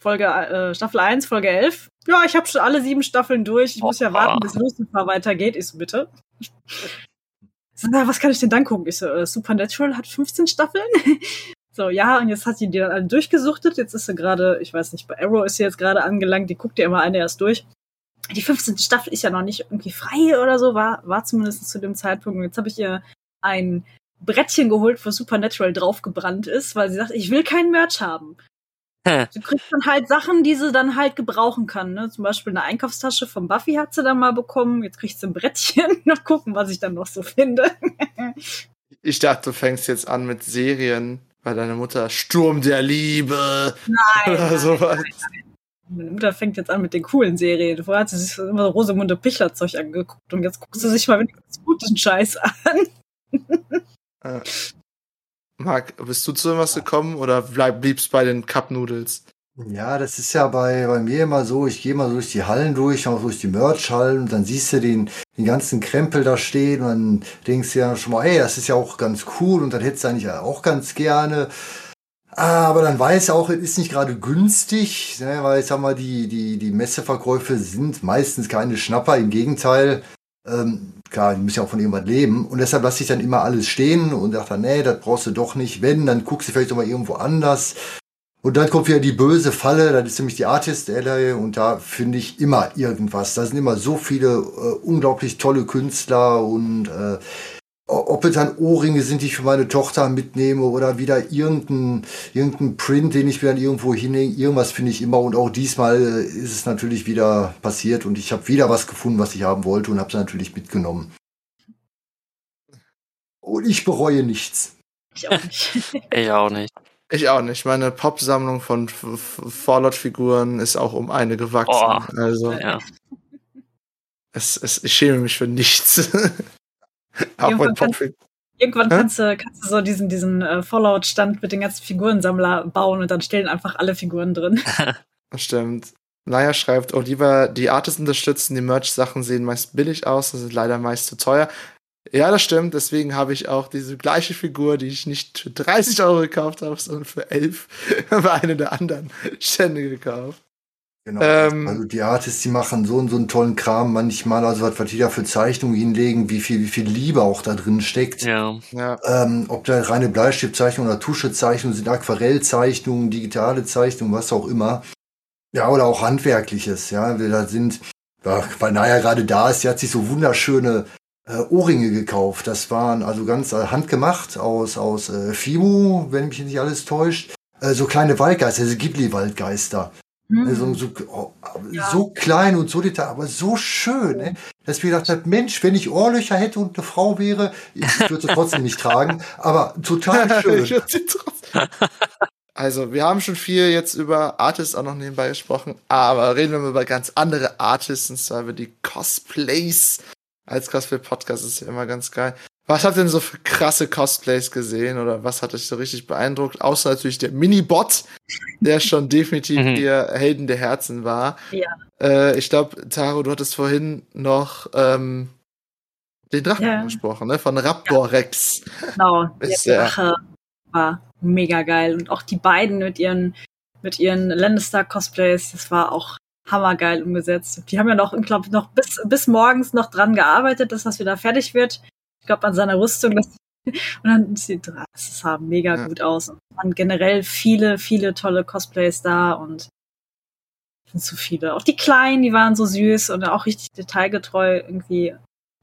[0.01, 1.89] Folge, äh, Staffel 1, Folge 11.
[2.07, 3.76] Ja, ich habe schon alle sieben Staffeln durch.
[3.76, 5.57] Ich muss ja warten, bis Lucifer weitergeht.
[5.57, 6.09] Ich so, bitte.
[7.80, 8.88] So, na, was kann ich denn dann gucken?
[8.88, 10.84] Ich so, äh, Supernatural hat 15 Staffeln.
[11.71, 13.77] so, ja, und jetzt hat sie die dann alle durchgesuchtet.
[13.77, 16.49] Jetzt ist sie gerade, ich weiß nicht, bei Arrow ist sie jetzt gerade angelangt.
[16.49, 17.65] Die guckt ja immer eine erst durch.
[18.36, 18.80] Die 15.
[18.80, 22.36] Staffel ist ja noch nicht irgendwie frei oder so, war, war zumindest zu dem Zeitpunkt.
[22.36, 23.01] Und jetzt habe ich ihr
[23.39, 23.86] ein
[24.19, 28.36] Brettchen geholt, wo Supernatural draufgebrannt ist, weil sie sagt, ich will kein Merch haben.
[29.05, 31.93] Du kriegst dann halt Sachen, die sie dann halt gebrauchen kann.
[31.93, 32.09] Ne?
[32.09, 34.83] Zum Beispiel eine Einkaufstasche von Buffy hat sie dann mal bekommen.
[34.83, 36.01] Jetzt kriegt sie ein Brettchen.
[36.05, 37.71] Noch gucken, was ich dann noch so finde.
[39.01, 43.73] ich dachte, du fängst jetzt an mit Serien bei deiner Mutter Sturm der Liebe.
[43.87, 44.35] Nein.
[44.35, 44.97] Oder sowas.
[44.97, 45.43] Nein, nein.
[45.91, 47.83] Meine Mutter fängt jetzt an mit den coolen Serien.
[47.83, 51.07] Vorher hat sie sich immer so Rosamunde Pichler Zeug angeguckt und jetzt guckt sie sich
[51.07, 52.87] mal wenigstens guten Scheiß an.
[54.23, 54.41] Äh,
[55.60, 59.24] Marc, bist du zu irgendwas gekommen oder bleib, bliebst bei den Cup-Noodles?
[59.68, 62.76] Ja, das ist ja bei, bei mir immer so, ich gehe mal durch die Hallen
[62.76, 66.82] durch, auch durch die Merch-Hallen und dann siehst du den, den ganzen Krempel da stehen
[66.82, 69.74] und dann denkst du ja schon mal, ey, das ist ja auch ganz cool und
[69.74, 71.49] dann hättest du eigentlich auch ganz gerne.
[72.32, 76.30] Aber dann weiß auch, es ist nicht gerade günstig, ne, weil ich sag mal, die,
[76.30, 80.03] die, die Messeverkäufe sind meistens keine Schnapper, im Gegenteil.
[80.47, 82.45] Ähm, klar, die müssen ja auch von irgendwas leben.
[82.45, 85.55] Und deshalb lasse ich dann immer alles stehen und dachte, nee, das brauchst du doch
[85.55, 85.82] nicht.
[85.82, 87.76] Wenn, dann guckst du vielleicht doch mal irgendwo anders.
[88.41, 91.78] Und dann kommt wieder die böse Falle, das ist nämlich die Artist Alley und da
[91.78, 93.34] finde ich immer irgendwas.
[93.34, 97.18] Da sind immer so viele äh, unglaublich tolle Künstler und äh,
[97.89, 102.77] ob es dann Ohrringe sind, die ich für meine Tochter mitnehme oder wieder irgendein, irgendein
[102.77, 104.33] Print, den ich mir dann irgendwo hinlege.
[104.33, 108.31] Irgendwas finde ich immer und auch diesmal äh, ist es natürlich wieder passiert und ich
[108.31, 111.11] habe wieder was gefunden, was ich haben wollte und habe es natürlich mitgenommen.
[113.41, 114.75] Und ich bereue nichts.
[115.15, 115.93] Ich auch nicht.
[116.13, 116.73] ich auch nicht.
[117.11, 117.65] Ich auch nicht.
[117.65, 121.73] Meine Pop-Sammlung von Fallout-Figuren ist auch um eine gewachsen.
[121.73, 122.77] Oh, also ja.
[124.31, 126.11] es, es, ich schäme mich für nichts.
[127.39, 127.91] irgendwann, kann,
[128.57, 133.01] irgendwann kannst, du, kannst du so diesen, diesen äh, Fallout-Stand mit den ganzen Figurensammler bauen
[133.01, 134.61] und dann stehen einfach alle Figuren drin.
[135.32, 135.93] das stimmt.
[136.26, 140.78] Naya schreibt, Oliver, die Artists unterstützen, die Merch-Sachen sehen meist billig aus, das ist leider
[140.78, 141.49] meist zu teuer.
[142.11, 146.01] Ja, das stimmt, deswegen habe ich auch diese gleiche Figur, die ich nicht für 30
[146.01, 147.67] Euro gekauft habe, sondern für 11
[148.09, 150.41] bei einer der anderen Stände gekauft.
[151.05, 151.21] Genau.
[151.21, 154.79] Ähm, also die Artists, die machen so und so einen tollen Kram manchmal, also was,
[154.79, 158.21] was die da für Zeichnungen hinlegen, wie viel, wie viel Liebe auch da drin steckt.
[158.23, 158.59] Ja.
[158.71, 158.97] ja.
[159.05, 164.83] Ähm, ob da reine Bleistiftzeichnungen oder Tuschezeichnungen sind, Aquarellzeichnungen, digitale Zeichnungen, was auch immer.
[165.51, 167.13] Ja, oder auch handwerkliches, ja.
[167.13, 167.79] Da sind,
[168.23, 170.85] weil Naya gerade da ist, die hat sich so wunderschöne
[171.25, 172.45] äh, Ohrringe gekauft.
[172.45, 177.33] Das waren also ganz äh, handgemacht aus, aus äh, Fimu, wenn mich nicht alles täuscht.
[177.61, 179.91] Äh, so kleine Waldgeister, also Ghibli-Waldgeister.
[180.32, 180.47] Mhm.
[180.47, 181.34] Also so, oh,
[181.71, 181.89] ja.
[181.89, 184.36] so klein und so detail, aber so schön, ne?
[184.63, 188.21] dass ich gedacht habe, Mensch, wenn ich Ohrlöcher hätte und eine Frau wäre, ich würde
[188.21, 190.82] sie trotzdem nicht tragen, aber total schön.
[192.53, 196.59] also, wir haben schon viel jetzt über Artists auch noch nebenbei gesprochen, aber reden wir
[196.59, 199.97] mal über ganz andere Artists, und zwar über die Cosplays.
[200.45, 202.36] Als Cosplay-Podcast ist ja immer ganz geil.
[202.70, 206.05] Was habt ihr denn so für krasse Cosplays gesehen oder was hat euch so richtig
[206.05, 206.61] beeindruckt?
[206.61, 208.03] Außer natürlich der Mini-Bot,
[208.59, 209.76] der schon definitiv mhm.
[209.76, 211.38] hier Helden der Herzen war.
[211.49, 211.65] Ja.
[211.99, 215.30] Äh, ich glaube, Taro, du hattest vorhin noch ähm,
[216.32, 216.84] den Drachen ja.
[216.84, 217.39] gesprochen, ne?
[217.39, 218.11] Von Raptor ja.
[218.11, 218.61] Rex.
[218.93, 220.13] Genau, der Drache
[220.72, 221.95] war mega geil.
[221.95, 223.34] Und auch die beiden mit ihren,
[223.82, 226.17] mit ihren Lannister-Cosplays, das war auch
[226.47, 227.63] hammergeil umgesetzt.
[227.72, 230.99] Die haben ja noch, ich glaube, noch bis, bis morgens noch dran gearbeitet, dass das
[230.99, 231.82] wieder fertig wird
[232.30, 233.15] glaube, an seiner Rüstung.
[233.15, 233.27] Das,
[233.65, 235.88] und dann sieht es sah mega ja.
[235.88, 236.30] gut aus.
[236.30, 239.69] Und waren generell viele, viele tolle Cosplays da und
[240.91, 241.55] sind zu viele.
[241.55, 245.15] Auch die Kleinen, die waren so süß und auch richtig detailgetreu irgendwie.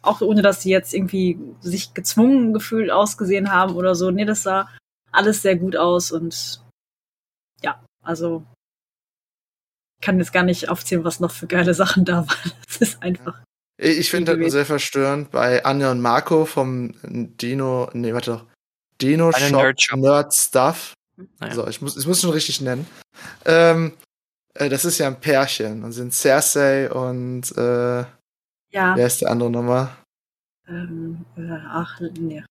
[0.02, 4.10] Auch ohne, dass sie jetzt irgendwie sich gezwungen gefühlt ausgesehen haben oder so.
[4.10, 4.68] Nee, das sah
[5.10, 6.62] alles sehr gut aus und
[7.62, 8.44] ja, also
[9.98, 12.52] ich kann jetzt gar nicht aufzählen, was noch für geile Sachen da waren.
[12.68, 13.40] Es ist einfach
[13.78, 18.44] ich finde das sehr verstörend bei Anja und Marco vom Dino, nee, warte doch.
[19.00, 19.98] Dino Shop Nerd, Shop.
[19.98, 20.94] Nerd Stuff.
[21.38, 21.54] Naja.
[21.54, 22.86] So, ich muss, ich muss schon richtig nennen.
[23.44, 23.92] Ähm,
[24.54, 28.00] äh, das ist ja ein Pärchen und sind Cersei und äh,
[28.70, 28.96] ja.
[28.96, 29.96] wer ist der andere nochmal?
[30.68, 32.42] Ähm, äh, ach, nee.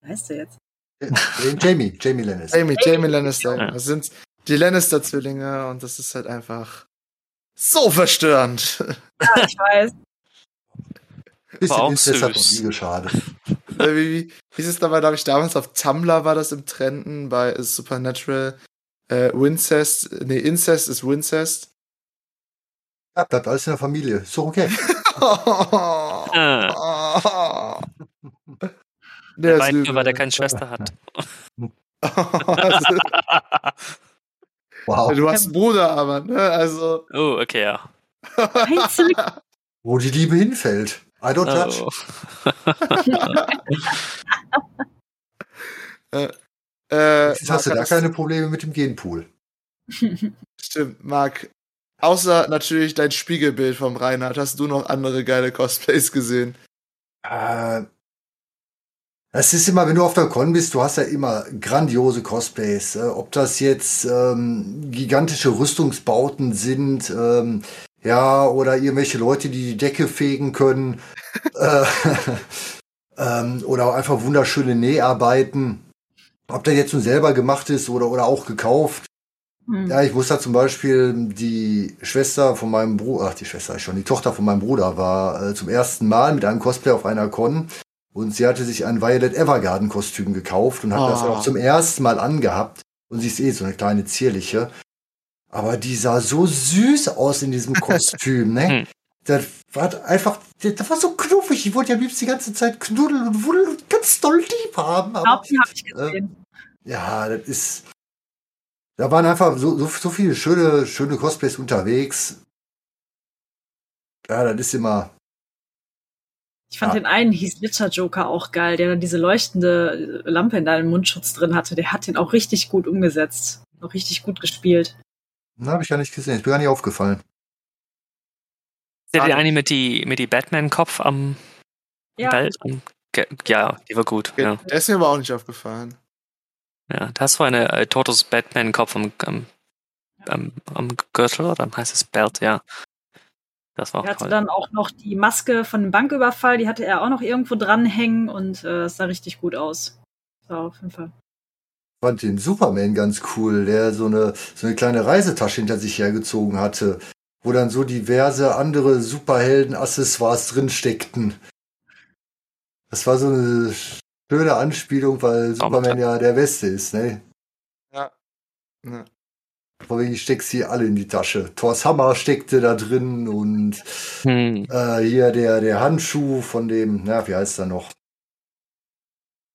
[0.00, 0.58] Wer heißt der jetzt?
[1.00, 1.10] Äh,
[1.60, 2.58] Jamie, Jamie Lannister.
[2.58, 3.56] Jamie, Jamie Lannister.
[3.56, 3.70] Ja.
[3.70, 4.10] Das sind
[4.46, 6.86] die Lannister-Zwillinge und das ist halt einfach
[7.56, 8.84] so verstörend.
[9.20, 9.92] Ja, ich weiß.
[11.58, 13.12] Bisschen war auch Incest hat noch nie geschadet.
[13.68, 16.66] wie, wie, wie ist es dabei, da habe ich damals auf Tumblr war das im
[16.66, 18.58] Trenden bei Supernatural
[19.08, 21.70] äh, Wincest, nee, Incest ist Wincest.
[23.16, 24.16] Ja, bleibt alles in der Familie.
[24.16, 24.68] Ist doch okay.
[29.36, 30.92] Der weiß nur, weil er keine Schwester hat.
[34.86, 35.12] wow.
[35.12, 36.38] Du hast einen Bruder, aber, ne?
[36.38, 37.06] Also.
[37.12, 37.80] Oh, okay, ja.
[39.82, 41.03] Wo die Liebe hinfällt.
[41.24, 41.82] I don't judge.
[41.82, 41.90] Oh.
[46.18, 46.28] äh,
[46.92, 49.26] äh, Jetzt hast du da keine Probleme mit dem Genpool.
[50.60, 51.50] Stimmt, Marc.
[52.00, 56.54] Außer natürlich dein Spiegelbild vom Reinhard, hast du noch andere geile Cosplays gesehen?
[57.26, 57.84] Äh,
[59.32, 62.96] es ist immer, wenn du auf der Con bist, du hast ja immer grandiose Cosplays.
[62.96, 67.62] Äh, ob das jetzt ähm, gigantische Rüstungsbauten sind, ähm,
[68.04, 71.00] ja, oder irgendwelche Leute, die die Decke fegen können,
[71.54, 71.84] äh,
[73.18, 75.80] ähm, oder einfach wunderschöne Näharbeiten.
[76.48, 79.06] Ob der jetzt nun selber gemacht ist oder, oder auch gekauft.
[79.66, 79.86] Hm.
[79.86, 83.96] Ja, ich wusste zum Beispiel, die Schwester von meinem Bruder, ach, die Schwester ist schon,
[83.96, 87.28] die Tochter von meinem Bruder war äh, zum ersten Mal mit einem Cosplay auf einer
[87.28, 87.68] Con
[88.12, 91.08] und sie hatte sich ein Violet Evergarden Kostüm gekauft und hat oh.
[91.08, 92.82] das auch zum ersten Mal angehabt.
[93.08, 94.70] Und sie ist eh so eine kleine zierliche.
[95.54, 98.68] Aber die sah so süß aus in diesem Kostüm, ne?
[98.68, 98.86] Hm.
[99.24, 101.64] Das war einfach, das war so knuffig.
[101.64, 104.76] Ich wollte ja am liebsten die ganze Zeit knuddeln und wuddeln und ganz doll lieb
[104.76, 105.16] haben.
[105.16, 106.36] Aber, die habe ich gesehen.
[106.84, 107.84] Äh, ja, das ist.
[108.96, 112.42] Da waren einfach so, so, so viele schöne, schöne Cosplays unterwegs.
[114.28, 115.10] Ja, das ist immer,
[116.74, 116.98] ich fand ja.
[116.98, 121.32] den einen, hieß Witcher Joker, auch geil, der dann diese leuchtende Lampe in deinem Mundschutz
[121.32, 121.76] drin hatte.
[121.76, 123.62] Der hat den auch richtig gut umgesetzt.
[123.80, 124.96] Auch richtig gut gespielt.
[125.56, 126.36] Na, habe ich ja nicht gesehen.
[126.36, 127.22] Ist mir gar nicht aufgefallen.
[129.12, 131.36] Der, der eine mit die, mit die Batman-Kopf am
[132.18, 132.30] ja.
[132.30, 132.56] Belt?
[133.46, 134.32] ja, die war gut.
[134.36, 134.56] Ja.
[134.56, 135.94] Der ist mir aber auch nicht aufgefallen.
[136.92, 139.46] Ja, das war eine äh, totes Batman-Kopf am, am,
[140.26, 142.60] am, am Gürtel, oder heißt es Belt, ja.
[143.76, 144.30] Das war auch er hatte toll.
[144.30, 148.28] dann auch noch die Maske von dem Banküberfall, die hatte er auch noch irgendwo dranhängen
[148.28, 150.00] und äh, es sah richtig gut aus.
[150.48, 151.12] So, auf jeden Fall.
[152.04, 155.98] Ich fand den Superman ganz cool, der so eine, so eine kleine Reisetasche hinter sich
[155.98, 156.98] hergezogen hatte,
[157.42, 161.32] wo dann so diverse andere Superhelden-Accessoires drin steckten.
[162.90, 163.74] Das war so eine
[164.30, 167.22] schöne Anspielung, weil Superman ja der Beste ist, ne?
[167.94, 168.12] Ja.
[168.84, 169.06] ja.
[169.88, 171.54] Vor ich steck sie alle in die Tasche.
[171.54, 173.82] Thors Hammer steckte da drin und
[174.24, 174.66] hm.
[174.68, 177.90] äh, hier der, der Handschuh von dem, na, wie heißt er noch?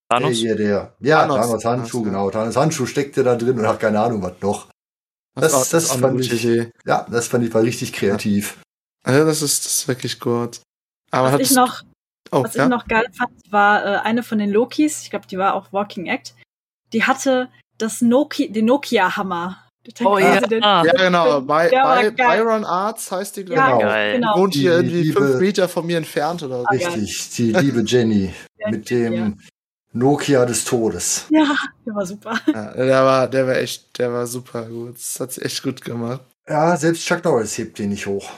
[0.10, 0.30] Thanos?
[0.30, 2.32] Der, hier, der, ja, Thanos, Thanos Handschuh, genau.
[2.32, 4.68] Thanos Handschuh steckte da drin und hat keine Ahnung, was noch.
[5.36, 6.44] Das, das, das, das fand ich,
[6.86, 8.58] ja, das fand ich war richtig kreativ.
[9.06, 10.62] Ja, das ist, das ist wirklich gut.
[11.12, 11.84] Aber was ich noch,
[12.32, 12.64] oh, was ja?
[12.64, 15.72] ich noch geil fand, war äh, eine von den Lokis, ich glaube, die war auch
[15.72, 16.36] Walking Act,
[16.92, 19.66] die hatte das Nokia, den Nokia-Hammer.
[20.04, 20.36] Oh ja.
[20.36, 21.42] ja, genau.
[21.42, 24.16] By, By, Byron Arts heißt die, glaube ja, ich.
[24.16, 24.38] Genau.
[24.38, 26.66] Wohnt hier irgendwie liebe, fünf Meter von mir entfernt oder so.
[26.66, 28.34] Richtig, die liebe Jenny
[28.70, 29.32] mit dem ja.
[29.92, 31.26] Nokia des Todes.
[31.30, 32.40] Ja, der war super.
[32.48, 34.96] Ja, der war, der war echt, der war super gut.
[34.96, 36.22] Das hat sie echt gut gemacht.
[36.48, 38.32] Ja, selbst Chuck Norris hebt den nicht hoch.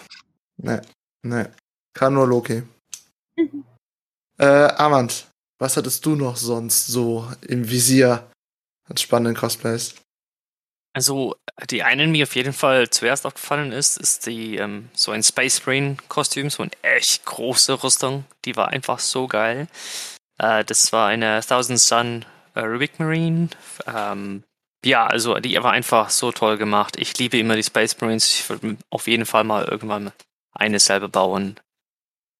[0.57, 0.81] Ne,
[1.25, 1.53] ne.
[1.93, 2.63] Kann nur Loki.
[3.35, 3.65] Mhm.
[4.37, 5.27] Äh, Armand,
[5.59, 8.29] was hattest du noch sonst so im Visier
[8.89, 9.95] an spannenden Cosplays?
[10.93, 11.35] Also,
[11.69, 15.23] die eine, die mir auf jeden Fall zuerst aufgefallen ist, ist die ähm, so ein
[15.23, 18.25] Space Brain Kostüm, so eine echt große Rüstung.
[18.43, 19.67] Die war einfach so geil.
[20.41, 22.25] Äh, das war eine Thousand Sun
[22.55, 23.49] äh, Rubik Marine.
[23.85, 24.43] Ähm,
[24.83, 26.97] ja, also die war einfach so toll gemacht.
[26.97, 28.27] Ich liebe immer die Space Marines.
[28.33, 30.11] Ich würde auf jeden Fall mal irgendwann
[30.53, 31.59] eine selber bauen.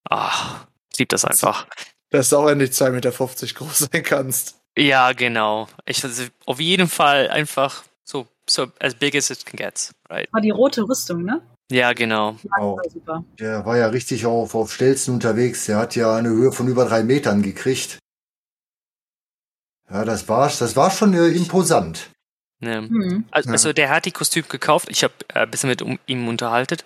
[0.10, 1.68] Ach, ich liebe das einfach.
[2.10, 3.12] Dass du auch endlich 2,50 Meter
[3.54, 4.60] groß sein kannst.
[4.76, 5.68] Ja, genau.
[5.86, 10.28] Ich also auf jeden Fall einfach so so as big as it can get, right?
[10.32, 11.42] War die rote Rüstung, ne?
[11.72, 12.36] Ja, genau.
[12.90, 13.24] Super.
[13.40, 15.66] Der war ja richtig auf, auf Stelzen unterwegs.
[15.66, 17.98] Der hat ja eine Höhe von über drei Metern gekriegt.
[19.90, 22.10] Ja, das war, das war schon äh, imposant.
[22.60, 22.82] Ja.
[22.82, 23.26] Mhm.
[23.32, 24.90] Also, also, der hat die Kostüm gekauft.
[24.90, 26.78] Ich habe äh, ein bisschen mit um, ihm unterhalten.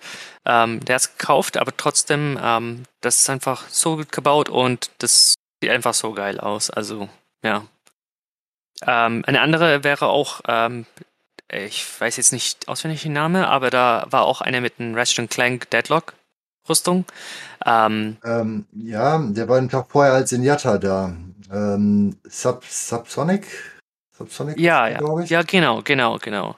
[0.44, 4.90] Ähm, der hat es gekauft, aber trotzdem, ähm, das ist einfach so gut gebaut und
[4.98, 6.70] das sieht einfach so geil aus.
[6.70, 7.08] Also,
[7.42, 7.66] ja.
[8.82, 10.86] Ähm, eine andere wäre auch ähm,
[11.50, 15.30] ich weiß jetzt nicht auswendig den Namen, aber da war auch einer mit einem Ratchet
[15.30, 16.14] Clank Deadlock
[16.68, 17.04] Rüstung.
[17.64, 21.14] Ähm, ähm, ja, der war einen Tag vorher als Zenyatta da.
[21.52, 23.46] Ähm, Sub, Subsonic?
[24.16, 24.58] Subsonic?
[24.58, 25.20] Ja, ja.
[25.24, 26.56] ja, genau, genau, genau.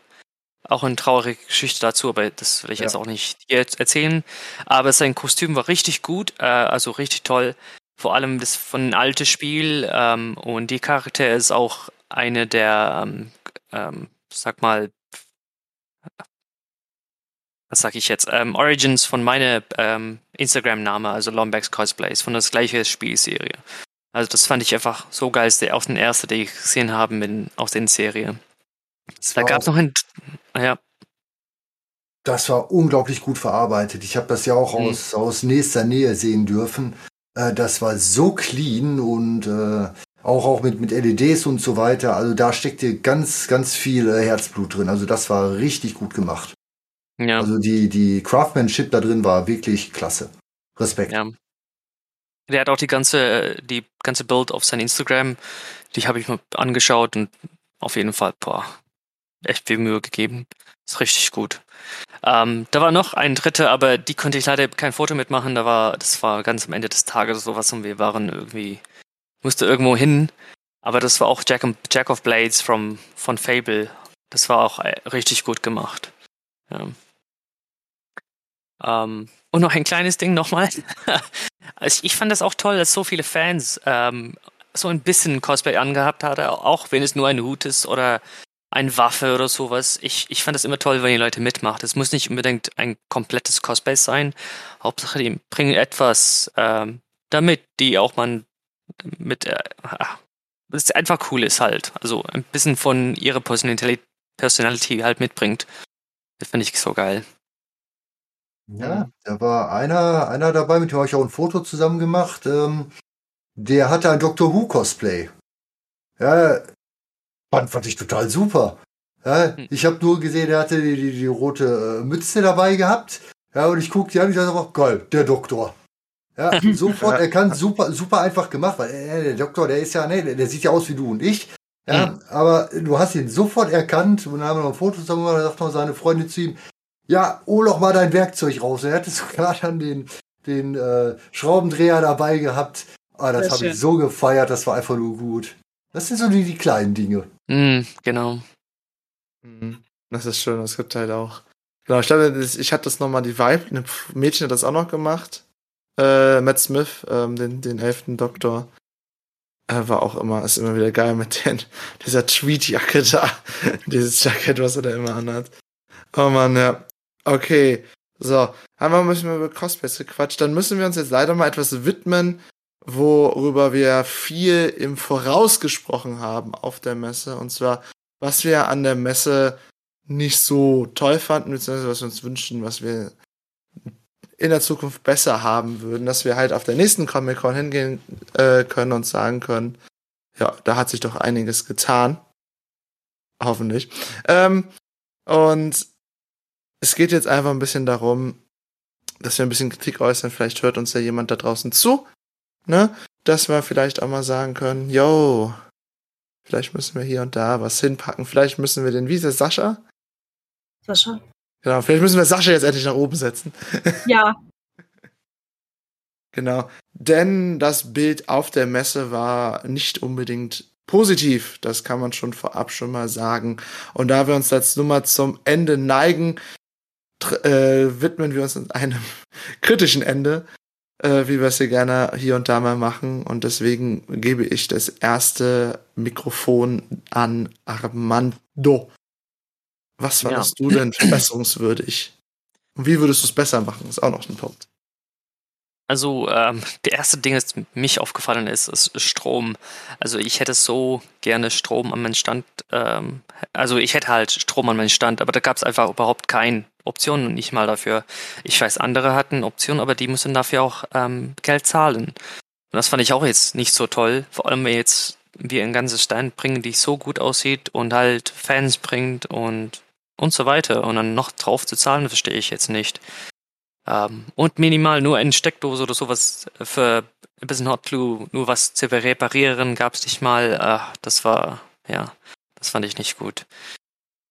[0.65, 2.85] Auch eine traurige Geschichte dazu, aber das will ich ja.
[2.85, 4.25] jetzt auch nicht erzählen.
[4.67, 7.55] Aber sein Kostüm war richtig gut, äh, also richtig toll.
[7.97, 13.03] Vor allem das von einem alten Spiel ähm, und die Charakter ist auch eine der
[13.03, 13.33] ähm,
[13.73, 14.91] ähm, sag mal,
[17.69, 22.43] was sag ich jetzt, ähm, Origins von meiner ähm, Instagram-Name, also Lombax Cosplays, von der
[22.43, 23.59] gleichen Spielserie.
[24.13, 26.93] Also das fand ich einfach so geil, ist der auch den ersten, den ich gesehen
[26.93, 28.41] habe in, aus den Serien.
[29.35, 29.93] Da gab es noch ein,
[30.57, 30.79] ja.
[32.25, 34.05] Das war unglaublich gut verarbeitet.
[34.05, 34.89] Ich habe das ja auch mhm.
[34.89, 36.95] aus, aus nächster Nähe sehen dürfen.
[37.35, 39.91] Äh, das war so clean und äh,
[40.29, 42.17] auch, auch mit, mit LEDs und so weiter.
[42.17, 44.89] Also da steckte ganz, ganz viel äh, Herzblut drin.
[44.89, 46.55] Also das war richtig gut gemacht.
[47.19, 47.41] Ja.
[47.41, 50.31] Also die, die Craftsmanship da drin war wirklich klasse.
[50.79, 51.13] Respekt.
[51.13, 51.27] Ja.
[52.49, 55.37] Der hat auch die ganze, die ganze Bild auf sein Instagram,
[55.97, 57.29] die habe ich mir angeschaut und
[57.81, 58.65] auf jeden Fall, boah,
[59.45, 60.47] echt viel Mühe gegeben.
[60.89, 61.61] Ist richtig gut.
[62.23, 65.55] Ähm, da war noch ein dritter, aber die konnte ich leider kein Foto mitmachen.
[65.55, 68.81] Da war, das war ganz am Ende des Tages sowas und wir waren irgendwie,
[69.43, 70.31] musste irgendwo hin.
[70.81, 73.91] Aber das war auch Jack, Jack of Blades from, von Fable.
[74.31, 76.13] Das war auch äh, richtig gut gemacht.
[76.71, 76.89] Ja.
[78.85, 80.69] Ähm, und noch ein kleines Ding nochmal.
[81.75, 84.35] also ich fand das auch toll, dass so viele Fans ähm,
[84.75, 88.21] so ein bisschen Cosplay angehabt hatte, auch wenn es nur ein Hut ist oder
[88.71, 89.99] eine Waffe oder sowas.
[90.03, 91.81] Ich, ich fand das immer toll, wenn die Leute mitmachen.
[91.83, 94.35] Es muss nicht unbedingt ein komplettes Cosplay sein.
[94.83, 98.45] Hauptsache, die bringen etwas ähm, damit, die auch man
[99.19, 99.59] mit, äh,
[100.71, 101.93] das einfach cool ist halt.
[102.01, 104.01] Also ein bisschen von ihrer Personality,
[104.37, 105.67] Personality halt mitbringt.
[106.39, 107.25] Das finde ich so geil.
[108.71, 112.45] Ja, da war einer, einer dabei, mit dem habe ich auch ein Foto zusammen gemacht.
[112.47, 112.93] Ähm,
[113.55, 115.31] der hatte ein Doctor Who Cosplay.
[116.19, 116.61] Ja,
[117.53, 118.79] fand, fand ich total super.
[119.25, 119.69] Ja, hm.
[119.71, 123.21] ich habe nur gesehen, er hatte die, die, die rote äh, Mütze dabei gehabt.
[123.55, 125.75] Ja, und ich guckte die an und ich dachte geil, der Doktor.
[126.39, 130.07] Ja, sofort er kann super, super einfach gemacht, weil äh, der Doktor, der ist ja,
[130.07, 131.49] ne, der, der sieht ja aus wie du und ich.
[131.87, 132.21] Ja, mhm.
[132.29, 135.39] aber du hast ihn sofort erkannt und dann haben wir noch ein Foto zusammen gemacht,
[135.39, 136.57] da sagt noch seine Freundin zu ihm,
[137.07, 138.85] ja, hol doch mal dein Werkzeug raus.
[138.85, 140.09] Er hatte sogar dann den,
[140.47, 142.87] den äh, Schraubendreher dabei gehabt.
[143.17, 145.57] Ah, das habe ich so gefeiert, das war einfach nur gut.
[145.93, 147.27] Das sind so die, die kleinen Dinge.
[147.49, 148.39] Mm, genau.
[149.43, 149.83] Mhm.
[150.11, 151.43] Das ist schön, das gibt halt auch.
[151.85, 153.85] Genau, ich glaube, ich hatte das nochmal, die Vibe, ein
[154.15, 155.43] Mädchen hat das auch noch gemacht.
[155.99, 158.69] Äh, Matt Smith, ähm, den, den elften Doktor.
[159.67, 161.61] Äh, war auch immer, ist immer wieder geil mit den,
[162.07, 163.31] dieser Tweetjacke da.
[163.87, 165.51] Dieses Jackett, was er da immer anhat.
[166.17, 166.85] Oh man, ja.
[167.25, 167.85] Okay,
[168.19, 168.55] so.
[168.77, 170.41] Einmal müssen wir über Cosplays gequatscht.
[170.41, 172.41] Dann müssen wir uns jetzt leider mal etwas widmen,
[172.87, 177.37] worüber wir viel im Voraus gesprochen haben auf der Messe.
[177.37, 177.83] Und zwar,
[178.21, 179.59] was wir an der Messe
[180.07, 183.13] nicht so toll fanden, beziehungsweise was wir uns wünschen, was wir
[184.39, 188.01] in der Zukunft besser haben würden, dass wir halt auf der nächsten Comic-Con hingehen
[188.35, 189.77] äh, können und sagen können,
[190.39, 192.19] ja, da hat sich doch einiges getan.
[193.43, 193.91] Hoffentlich.
[194.27, 194.69] Ähm,
[195.27, 195.87] und
[196.81, 198.41] es geht jetzt einfach ein bisschen darum,
[199.21, 200.31] dass wir ein bisschen Kritik äußern.
[200.31, 202.07] Vielleicht hört uns ja jemand da draußen zu,
[202.67, 202.95] ne?
[203.25, 205.53] Dass wir vielleicht auch mal sagen können, yo,
[206.45, 208.25] vielleicht müssen wir hier und da was hinpacken.
[208.25, 209.83] Vielleicht müssen wir den, wie ist Sascha?
[210.87, 211.21] Sascha.
[211.69, 213.53] Genau, vielleicht müssen wir Sascha jetzt endlich nach oben setzen.
[214.07, 214.37] Ja.
[216.33, 216.71] genau.
[216.95, 221.59] Denn das Bild auf der Messe war nicht unbedingt positiv.
[221.61, 223.59] Das kann man schon vorab schon mal sagen.
[223.93, 226.37] Und da wir uns als Nummer zum Ende neigen,
[227.43, 229.03] äh, widmen wir uns einem
[229.61, 230.47] kritischen Ende,
[231.03, 233.25] äh, wie wir es hier gerne hier und da mal machen.
[233.25, 238.91] Und deswegen gebe ich das erste Mikrofon an Armando.
[239.99, 240.65] Was fandest ja.
[240.65, 242.13] du denn verbesserungswürdig?
[242.77, 243.89] Und wie würdest du es besser machen?
[243.89, 244.69] Ist auch noch ein Punkt.
[245.89, 249.57] Also ähm, der erste Ding, das mich aufgefallen ist, ist Strom.
[249.99, 252.45] Also ich hätte so gerne Strom an meinen Stand.
[252.71, 253.23] Ähm,
[253.55, 256.65] also ich hätte halt Strom an meinen Stand, aber da gab es einfach überhaupt keine
[256.85, 258.05] Optionen nicht mal dafür.
[258.45, 262.09] Ich weiß, andere hatten Optionen, aber die müssen dafür auch ähm, Geld zahlen.
[262.09, 264.27] Und das fand ich auch jetzt nicht so toll.
[264.31, 268.29] Vor allem, wenn jetzt wir ein ganzes Stand bringen, die so gut aussieht und halt
[268.29, 269.81] Fans bringt und
[270.19, 270.85] und so weiter.
[270.85, 273.01] Und dann noch drauf zu zahlen, verstehe ich jetzt nicht.
[273.87, 277.05] Ähm, und minimal nur eine Steckdose oder sowas für
[277.41, 280.53] ein bisschen Hot Glue, nur was zu reparieren, gab es nicht mal.
[280.53, 282.13] Äh, das war, ja,
[282.57, 283.47] das fand ich nicht gut.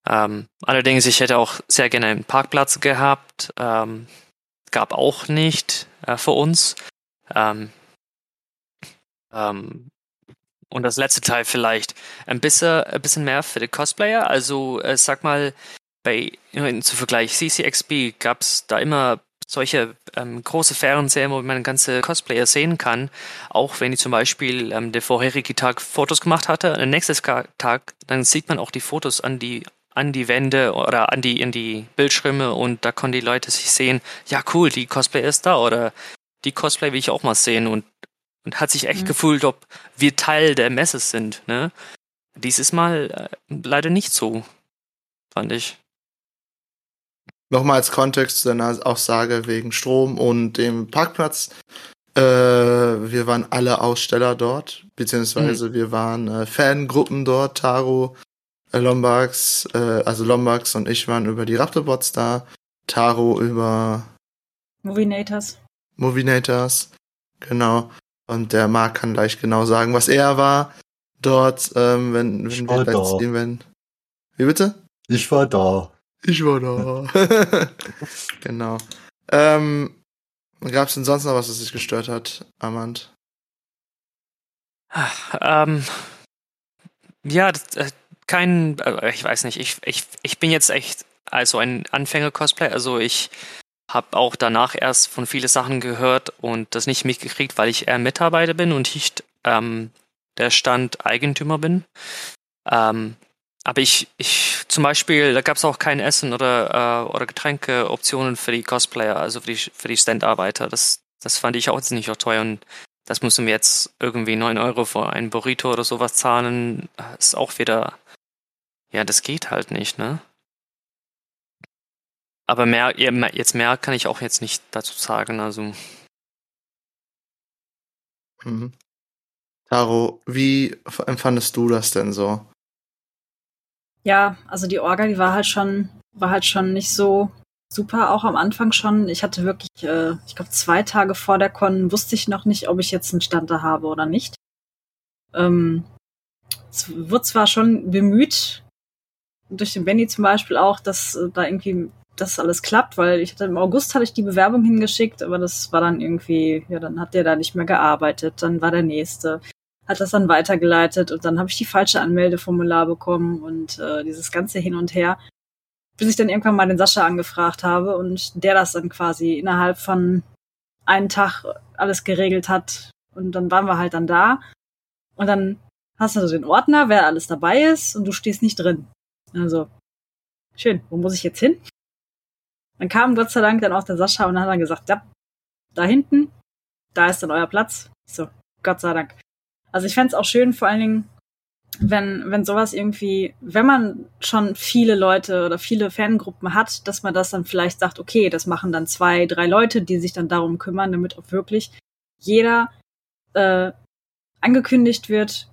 [0.08, 3.54] Ähm, allerdings, ich hätte auch sehr gerne einen Parkplatz gehabt.
[3.58, 4.08] Ähm,
[4.72, 6.76] gab auch nicht äh, für uns.
[7.34, 7.72] Ähm,
[9.34, 9.90] ähm,
[10.70, 11.96] und das letzte Teil vielleicht
[12.26, 14.30] ein bisschen, ein bisschen mehr für die Cosplayer.
[14.30, 15.54] Also äh, sag mal,
[16.04, 16.32] bei
[16.82, 22.46] zu Vergleich CCXP gab es da immer solche ähm, große Fernseher, wo man ganze Cosplayer
[22.46, 23.10] sehen kann,
[23.50, 27.14] auch wenn ich zum Beispiel ähm, der vorherige Tag Fotos gemacht hatte, der nächste
[27.58, 29.64] Tag, dann sieht man auch die Fotos an die
[29.96, 33.72] an die Wände oder an die in die Bildschirme und da können die Leute sich
[33.72, 35.92] sehen, ja cool, die Cosplay ist da oder
[36.46, 37.84] die Cosplay will ich auch mal sehen und
[38.48, 39.08] und hat sich echt mhm.
[39.08, 39.68] gefühlt, ob
[39.98, 41.44] wir Teil der Messe sind.
[41.48, 41.70] Ne?
[42.36, 44.46] Dieses Mal äh, leider nicht so,
[45.34, 45.78] fand ich.
[47.50, 51.50] Nochmal als Kontext zu deiner Aussage wegen Strom und dem Parkplatz.
[52.16, 55.74] Äh, wir waren alle Aussteller dort, beziehungsweise mhm.
[55.74, 57.58] wir waren äh, Fangruppen dort.
[57.58, 58.16] Taro,
[58.72, 62.48] äh, Lombax, äh, also Lombax und ich waren über die Raptorbots da.
[62.88, 64.08] Taro über
[64.84, 65.58] Movinators.
[65.98, 66.92] Movinators,
[67.42, 67.92] genau.
[68.28, 70.74] Und der Marc kann gleich genau sagen, was er war
[71.22, 73.66] dort, ähm, wenn, wenn ich wir letztes Event.
[74.36, 74.76] Wie bitte?
[75.08, 75.92] Ich war da.
[76.24, 77.70] Ich war da.
[78.42, 78.78] genau.
[79.32, 79.96] Ähm,
[80.60, 83.14] Gab es denn sonst noch was, was dich gestört hat, Amand?
[85.40, 85.84] Ähm,
[87.24, 87.92] ja, das, äh,
[88.26, 93.00] kein, äh, ich weiß nicht, ich, ich, ich bin jetzt echt also ein Anfänger-Cosplay, also
[93.00, 93.30] ich
[93.90, 98.00] habe auch danach erst von viele Sachen gehört und das nicht mitgekriegt, weil ich eher
[98.00, 99.92] Mitarbeiter bin und nicht ähm,
[100.38, 101.86] der Stand Eigentümer bin.
[102.70, 103.16] Ähm,
[103.64, 108.36] aber ich, ich zum Beispiel, da gab es auch kein Essen oder, äh, oder Getränkeoptionen
[108.36, 110.68] für die Cosplayer, also für die, für die Standarbeiter.
[110.68, 112.66] Das, das fand ich auch jetzt nicht auch teuer und
[113.06, 116.90] das müssen wir jetzt irgendwie 9 Euro für ein Burrito oder sowas zahlen.
[117.18, 117.98] Ist auch wieder,
[118.92, 120.20] ja, das geht halt nicht, ne?
[122.48, 125.74] Aber mehr, jetzt mehr kann ich auch jetzt nicht dazu sagen, also.
[128.44, 128.72] Mhm.
[129.70, 132.46] Taro, wie empfandest du das denn so?
[134.04, 137.30] Ja, also die Orga, die war halt schon, war halt schon nicht so
[137.70, 139.10] super, auch am Anfang schon.
[139.10, 142.70] Ich hatte wirklich, äh, ich glaube, zwei Tage vor der Con wusste ich noch nicht,
[142.70, 144.36] ob ich jetzt einen Stand da habe oder nicht.
[145.34, 145.84] Ähm,
[146.70, 148.64] es wird zwar schon bemüht,
[149.50, 151.92] durch den Benny zum Beispiel auch, dass äh, da irgendwie
[152.22, 155.72] das alles klappt, weil ich hatte im August hatte ich die Bewerbung hingeschickt, aber das
[155.72, 159.42] war dann irgendwie, ja, dann hat der da nicht mehr gearbeitet, dann war der nächste
[159.88, 164.32] hat das dann weitergeleitet und dann habe ich die falsche Anmeldeformular bekommen und äh, dieses
[164.32, 165.18] ganze Hin und Her,
[165.98, 169.78] bis ich dann irgendwann mal den Sascha angefragt habe und der das dann quasi innerhalb
[169.78, 170.24] von
[170.86, 171.46] einem Tag
[171.78, 174.42] alles geregelt hat und dann waren wir halt dann da
[175.16, 175.58] und dann
[175.98, 178.88] hast du den Ordner, wer alles dabei ist und du stehst nicht drin.
[179.34, 179.68] Also
[180.56, 181.60] schön, wo muss ich jetzt hin?
[182.80, 185.04] Dann kam Gott sei Dank dann auch der Sascha und dann hat er gesagt, ja,
[185.74, 186.32] da hinten,
[186.94, 187.90] da ist dann euer Platz.
[188.10, 188.30] So,
[188.64, 189.16] Gott sei Dank.
[189.72, 191.10] Also ich fände es auch schön, vor allen Dingen,
[191.80, 197.14] wenn, wenn sowas irgendwie, wenn man schon viele Leute oder viele Fangruppen hat, dass man
[197.14, 200.58] das dann vielleicht sagt, okay, das machen dann zwei, drei Leute, die sich dann darum
[200.58, 201.72] kümmern, damit auch wirklich
[202.20, 202.72] jeder
[203.34, 203.72] äh,
[204.42, 205.52] angekündigt wird,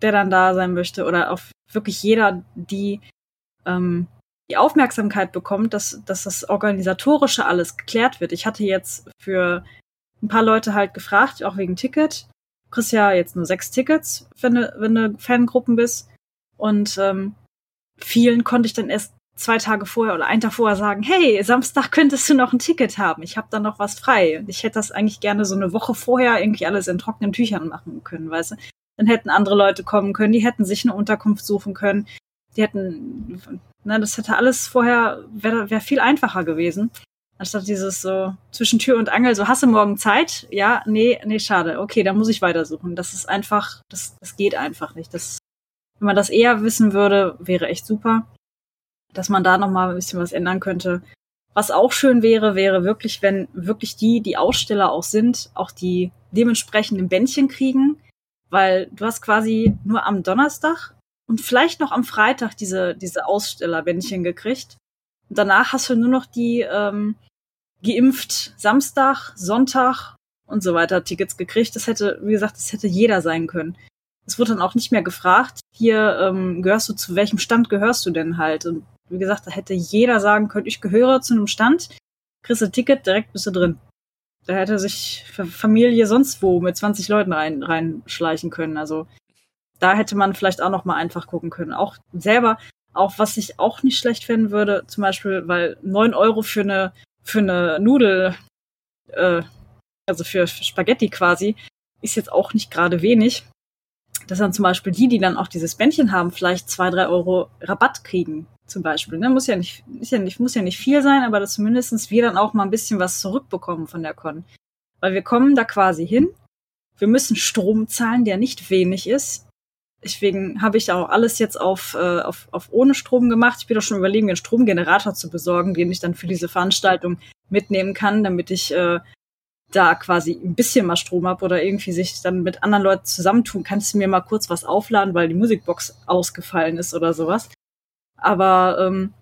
[0.00, 1.40] der dann da sein möchte, oder auch
[1.72, 3.00] wirklich jeder, die
[3.66, 4.06] ähm,
[4.50, 8.32] die Aufmerksamkeit bekommt, dass, dass das Organisatorische alles geklärt wird.
[8.32, 9.64] Ich hatte jetzt für
[10.22, 12.26] ein paar Leute halt gefragt, auch wegen Ticket,
[12.70, 16.08] kriegst ja jetzt nur sechs Tickets, wenn du, wenn du Fangruppen bist.
[16.56, 17.34] Und ähm,
[17.98, 21.90] vielen konnte ich dann erst zwei Tage vorher oder einen Tag vorher sagen, hey, Samstag
[21.90, 23.22] könntest du noch ein Ticket haben.
[23.22, 24.42] Ich habe da noch was frei.
[24.46, 28.02] Ich hätte das eigentlich gerne so eine Woche vorher irgendwie alles in trockenen Tüchern machen
[28.02, 28.56] können, weißt du.
[28.96, 32.06] Dann hätten andere Leute kommen können, die hätten sich eine Unterkunft suchen können.
[32.56, 33.40] Die hätten,
[33.84, 36.90] ne, das hätte alles vorher, wäre wär viel einfacher gewesen.
[37.38, 40.46] Anstatt dieses so zwischen Tür und Angel, so hast du morgen Zeit?
[40.50, 41.80] Ja, nee, nee, schade.
[41.80, 42.96] Okay, dann muss ich weitersuchen.
[42.96, 45.12] Das ist einfach, das, das geht einfach nicht.
[45.12, 45.36] Das,
[45.98, 48.26] wenn man das eher wissen würde, wäre echt super,
[49.12, 51.02] dass man da nochmal ein bisschen was ändern könnte.
[51.52, 56.12] Was auch schön wäre, wäre wirklich, wenn wirklich die, die Aussteller auch sind, auch die
[56.30, 57.98] dementsprechenden Bändchen kriegen,
[58.48, 60.94] weil du hast quasi nur am Donnerstag
[61.28, 64.76] und vielleicht noch am Freitag diese, diese Ausstellerbändchen gekriegt.
[65.28, 67.16] Und danach hast du nur noch die, ähm,
[67.82, 70.16] geimpft Samstag, Sonntag
[70.46, 71.76] und so weiter Tickets gekriegt.
[71.76, 73.76] Das hätte, wie gesagt, das hätte jeder sein können.
[74.26, 78.04] Es wurde dann auch nicht mehr gefragt, hier ähm, gehörst du zu welchem Stand gehörst
[78.06, 78.66] du denn halt?
[78.66, 81.90] Und wie gesagt, da hätte jeder sagen können, ich gehöre zu einem Stand,
[82.42, 83.78] kriegst ein Ticket, direkt bist du drin.
[84.46, 88.76] Da hätte sich Familie sonst wo mit 20 Leuten rein, reinschleichen können.
[88.76, 89.06] Also
[89.78, 91.72] da hätte man vielleicht auch noch mal einfach gucken können.
[91.72, 92.58] Auch selber,
[92.92, 96.92] auch was ich auch nicht schlecht finden würde, zum Beispiel, weil neun Euro für eine
[97.26, 98.36] für eine Nudel,
[99.08, 99.42] äh,
[100.06, 101.56] also für Spaghetti quasi,
[102.00, 103.44] ist jetzt auch nicht gerade wenig.
[104.28, 107.50] Dass dann zum Beispiel die, die dann auch dieses Bändchen haben, vielleicht zwei, drei Euro
[107.60, 109.18] Rabatt kriegen, zum Beispiel.
[109.18, 109.28] Ne?
[109.28, 112.22] Muss ja nicht, ist ja nicht, muss ja nicht viel sein, aber dass zumindest wir
[112.22, 114.44] dann auch mal ein bisschen was zurückbekommen von der Con.
[115.00, 116.28] Weil wir kommen da quasi hin.
[116.98, 119.45] Wir müssen Strom zahlen, der nicht wenig ist.
[120.04, 123.58] Deswegen habe ich auch alles jetzt auf, äh, auf, auf ohne Strom gemacht.
[123.60, 127.18] Ich bin doch schon überlegen, einen Stromgenerator zu besorgen, den ich dann für diese Veranstaltung
[127.48, 129.00] mitnehmen kann, damit ich äh,
[129.72, 133.64] da quasi ein bisschen mal Strom habe oder irgendwie sich dann mit anderen Leuten zusammentun,
[133.64, 137.48] kannst du mir mal kurz was aufladen, weil die Musikbox ausgefallen ist oder sowas.
[138.16, 139.12] Aber ähm,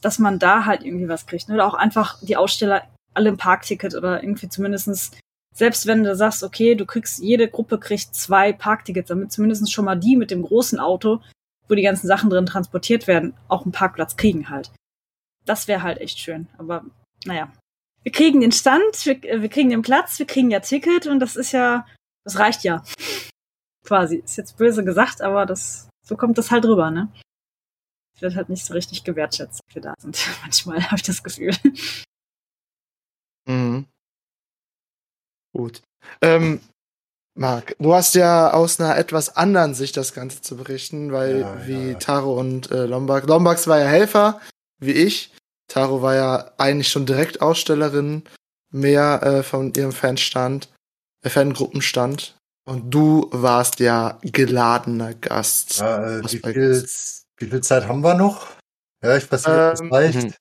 [0.00, 1.48] dass man da halt irgendwie was kriegt.
[1.48, 1.54] Ne?
[1.54, 5.10] Oder auch einfach die Aussteller alle ein Parkticket oder irgendwie zumindestens
[5.54, 9.84] selbst wenn du sagst, okay, du kriegst, jede Gruppe kriegt zwei Parktickets, damit zumindest schon
[9.84, 11.20] mal die mit dem großen Auto,
[11.68, 14.70] wo die ganzen Sachen drin transportiert werden, auch einen Parkplatz kriegen halt.
[15.44, 16.48] Das wäre halt echt schön.
[16.58, 16.84] Aber
[17.24, 17.52] naja,
[18.02, 21.36] wir kriegen den Stand, wir, wir kriegen den Platz, wir kriegen ja Ticket und das
[21.36, 21.86] ist ja,
[22.24, 22.82] das reicht ja.
[23.84, 24.16] Quasi.
[24.16, 27.12] Ist jetzt böse gesagt, aber das, so kommt das halt rüber, ne?
[28.20, 30.18] Wird halt nicht so richtig gewertschätzt, dass wir da sind.
[30.42, 31.54] Manchmal habe ich das Gefühl.
[33.46, 33.86] Mhm.
[35.52, 35.82] Gut.
[36.22, 36.60] Ähm,
[37.34, 41.66] Marc, du hast ja aus einer etwas anderen Sicht das Ganze zu berichten, weil ja,
[41.66, 41.98] wie ja.
[41.98, 44.40] Taro und äh, Lombard, Lombax war ja Helfer,
[44.78, 45.32] wie ich.
[45.68, 48.24] Taro war ja eigentlich schon direkt Ausstellerin,
[48.72, 50.68] mehr äh, von ihrem Fanstand,
[51.22, 52.36] äh, Fangruppenstand.
[52.66, 55.78] Und du warst ja geladener Gast.
[55.78, 56.86] Ja, äh, wie, viel,
[57.38, 58.48] wie, viel, Zeit haben wir noch?
[59.02, 60.24] Ja, ich weiß nicht, ob das ähm, reicht.
[60.24, 60.34] Mhm.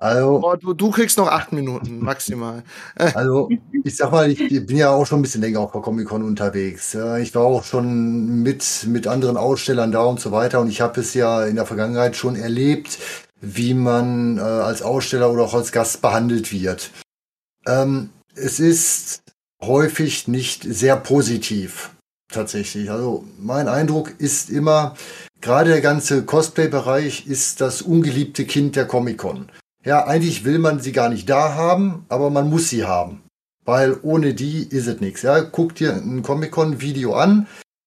[0.00, 2.62] Also, oh, du, du kriegst noch acht Minuten maximal.
[3.14, 3.50] Also,
[3.84, 6.96] ich sag mal, ich bin ja auch schon ein bisschen länger auf der Comic-Con unterwegs.
[7.20, 10.60] Ich war auch schon mit, mit anderen Ausstellern da und so weiter.
[10.60, 12.98] Und ich habe es ja in der Vergangenheit schon erlebt,
[13.40, 16.92] wie man äh, als Aussteller oder auch als Gast behandelt wird.
[17.66, 19.22] Ähm, es ist
[19.60, 21.90] häufig nicht sehr positiv,
[22.32, 22.88] tatsächlich.
[22.90, 24.94] Also, mein Eindruck ist immer,
[25.40, 29.50] gerade der ganze Cosplay-Bereich ist das ungeliebte Kind der Comic-Con.
[29.88, 33.22] Ja, eigentlich will man sie gar nicht da haben, aber man muss sie haben.
[33.64, 35.22] Weil ohne die ist es nichts.
[35.22, 37.46] Ja, guck dir ein Comic-Con-Video an.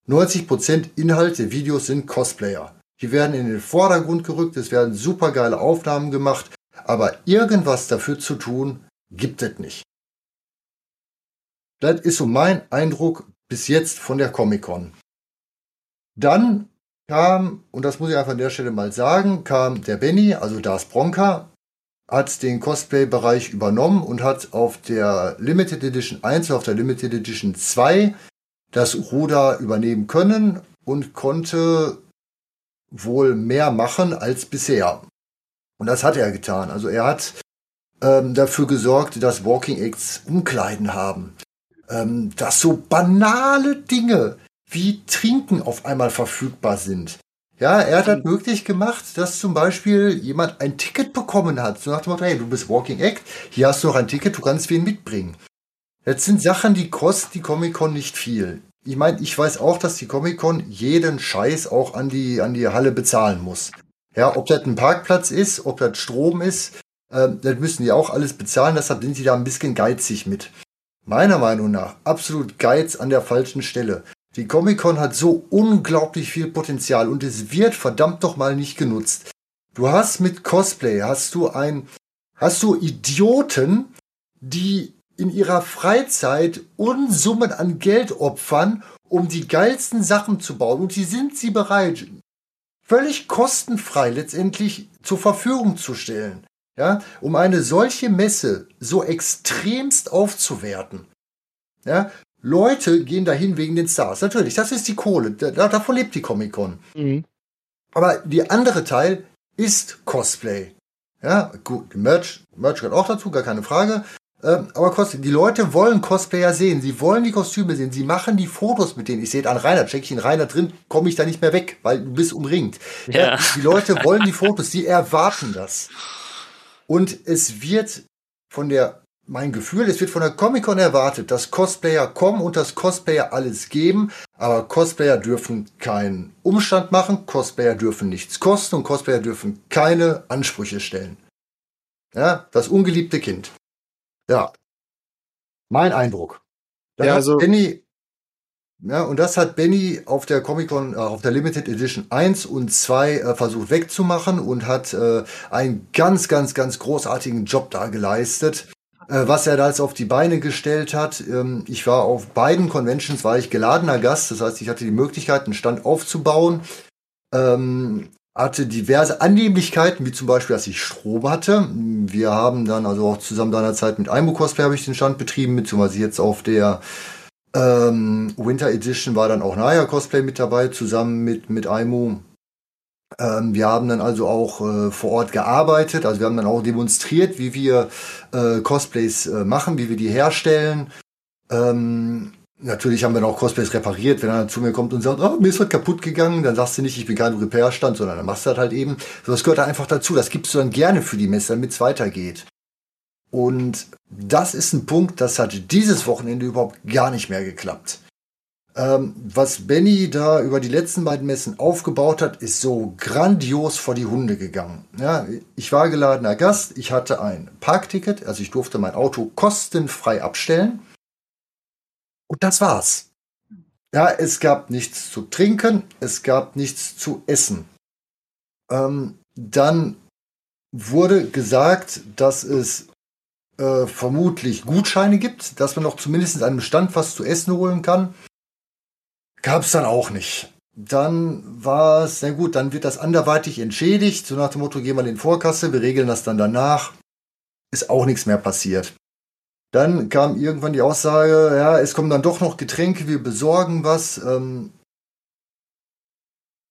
[0.10, 2.76] 90% Inhalt der Videos sind Cosplayer.
[3.02, 6.49] Die werden in den Vordergrund gerückt, es werden super geile Aufnahmen gemacht,
[6.86, 9.84] aber irgendwas dafür zu tun, gibt es nicht.
[11.82, 14.93] Das ist so mein Eindruck bis jetzt von der Comic-Con.
[16.18, 16.68] Dann
[17.08, 20.60] kam, und das muss ich einfach an der Stelle mal sagen, kam der Benny, also
[20.62, 21.52] Das Bronca,
[22.12, 27.14] hat den Cosplay-Bereich übernommen und hat auf der Limited Edition 1 und auf der Limited
[27.14, 28.14] Edition 2
[28.72, 31.97] das Ruder übernehmen können und konnte
[32.91, 35.01] wohl mehr machen als bisher.
[35.80, 36.70] Und das hat er getan.
[36.70, 37.34] Also er hat
[38.01, 41.34] ähm, dafür gesorgt, dass Walking Acts Umkleiden haben.
[41.89, 44.38] Ähm, dass so banale Dinge
[44.70, 47.20] wie Trinken auf einmal verfügbar sind.
[47.62, 51.80] Ja, er hat halt möglich gemacht, dass zum Beispiel jemand ein Ticket bekommen hat.
[51.80, 54.36] So nach dem Motto, hey, du bist Walking Act, hier hast du noch ein Ticket,
[54.36, 55.38] du kannst wen mitbringen.
[56.03, 58.64] Das sind Sachen, die kosten die Comic-Con nicht viel.
[58.84, 62.68] Ich meine, ich weiß auch, dass die Comic-Con jeden Scheiß auch an die, an die
[62.68, 63.72] Halle bezahlen muss.
[64.16, 66.80] Ja, ob das ein Parkplatz ist, ob das Strom ist,
[67.14, 70.49] äh, das müssen die auch alles bezahlen, deshalb sind sie da ein bisschen geizig mit.
[71.05, 74.03] Meiner Meinung nach absolut Geiz an der falschen Stelle.
[74.36, 79.32] Die Comic-Con hat so unglaublich viel Potenzial und es wird verdammt doch mal nicht genutzt.
[79.73, 81.88] Du hast mit Cosplay, hast du ein,
[82.36, 83.93] hast du Idioten,
[84.39, 90.95] die in ihrer Freizeit Unsummen an Geld opfern, um die geilsten Sachen zu bauen und
[90.95, 92.07] die sind sie bereit,
[92.86, 96.45] völlig kostenfrei letztendlich zur Verfügung zu stellen.
[96.77, 101.05] Ja, um eine solche Messe so extremst aufzuwerten.
[101.84, 102.11] Ja,
[102.41, 104.21] Leute gehen dahin wegen den Stars.
[104.21, 105.31] Natürlich, das ist die Kohle.
[105.31, 106.79] Da, davon lebt die Comic-Con.
[106.95, 107.23] Mhm.
[107.93, 109.23] Aber die andere Teil
[109.57, 110.71] ist Cosplay.
[111.21, 114.03] Ja, gut, Merch, Merch gehört auch dazu, gar keine Frage.
[114.43, 116.81] Ähm, aber Cosplay, die Leute wollen Cosplayer sehen.
[116.81, 117.91] Sie wollen die Kostüme sehen.
[117.91, 119.21] Sie machen die Fotos mit denen.
[119.21, 121.77] Ich sehe an Rainer, check ich ihn Rainer drin, komme ich da nicht mehr weg,
[121.83, 122.79] weil du bist umringt.
[123.05, 123.33] Ja.
[123.33, 123.39] ja.
[123.55, 125.89] Die Leute wollen die Fotos, sie erwarten das.
[126.87, 128.03] Und es wird
[128.49, 129.01] von der
[129.32, 133.69] mein Gefühl, es wird von der Comic-Con erwartet, dass Cosplayer kommen und dass Cosplayer alles
[133.69, 140.25] geben, aber Cosplayer dürfen keinen Umstand machen, Cosplayer dürfen nichts kosten und Cosplayer dürfen keine
[140.27, 141.15] Ansprüche stellen.
[142.13, 143.53] Ja, das ungeliebte Kind.
[144.29, 144.51] Ja.
[145.69, 146.41] Mein Eindruck.
[146.97, 147.86] Da ja, also Benny,
[148.84, 152.73] ja, und das hat Benny auf der Comic-Con, äh, auf der Limited Edition 1 und
[152.73, 158.67] 2 äh, versucht wegzumachen und hat äh, einen ganz, ganz, ganz großartigen Job da geleistet.
[159.12, 161.22] Äh, was er da jetzt auf die Beine gestellt hat.
[161.30, 164.32] Ähm, ich war auf beiden Conventions, war ich geladener Gast.
[164.32, 166.62] Das heißt, ich hatte die Möglichkeit, einen Stand aufzubauen.
[167.36, 171.68] Ähm, hatte diverse Annehmlichkeiten, wie zum Beispiel, dass ich Strom hatte.
[171.74, 175.57] Wir haben dann also auch zusammen seinerzeit mit Aimo Cosplay habe ich den Stand betrieben,
[175.57, 176.80] beziehungsweise jetzt auf der
[177.53, 182.22] ähm, Winter Edition war dann auch Naya Cosplay mit dabei, zusammen mit, mit Aimo.
[183.20, 186.64] Ähm, wir haben dann also auch äh, vor Ort gearbeitet, also wir haben dann auch
[186.64, 187.89] demonstriert, wie wir
[188.32, 190.91] äh, Cosplays äh, machen, wie wir die herstellen.
[191.49, 192.32] Ähm,
[192.62, 194.22] natürlich haben wir dann auch Cosplays repariert.
[194.22, 196.78] Wenn er zu mir kommt und sagt, oh, mir ist was kaputt gegangen, dann sagst
[196.78, 198.97] du nicht, ich bin kein Repairstand, sondern dann machst du das halt eben.
[199.26, 200.16] So, das gehört da einfach dazu.
[200.16, 202.45] Das gibst du dann gerne für die Messe, damit es weitergeht.
[203.32, 207.99] Und das ist ein Punkt, das hat dieses Wochenende überhaupt gar nicht mehr geklappt.
[208.74, 213.95] Ähm, was Benny da über die letzten beiden Messen aufgebaut hat, ist so grandios vor
[213.95, 214.86] die Hunde gegangen.
[214.97, 220.24] Ja, ich war geladener Gast, ich hatte ein Parkticket, also ich durfte mein Auto kostenfrei
[220.24, 220.80] abstellen.
[222.28, 223.09] Und das war's.
[223.93, 227.65] Ja, es gab nichts zu trinken, es gab nichts zu essen.
[228.72, 229.97] Ähm, dann
[230.72, 232.88] wurde gesagt, dass es
[233.57, 237.82] äh, vermutlich Gutscheine gibt, dass man noch zumindest an einem Stand was zu essen holen
[237.82, 238.13] kann.
[239.41, 240.51] Gab es dann auch nicht.
[240.75, 244.25] Dann war es, na gut, dann wird das anderweitig entschädigt.
[244.25, 246.93] So nach dem Motto, gehen wir in Vorkasse, wir regeln das dann danach.
[247.71, 248.93] Ist auch nichts mehr passiert.
[249.71, 254.17] Dann kam irgendwann die Aussage, ja, es kommen dann doch noch Getränke, wir besorgen was.
[254.17, 254.73] Ähm,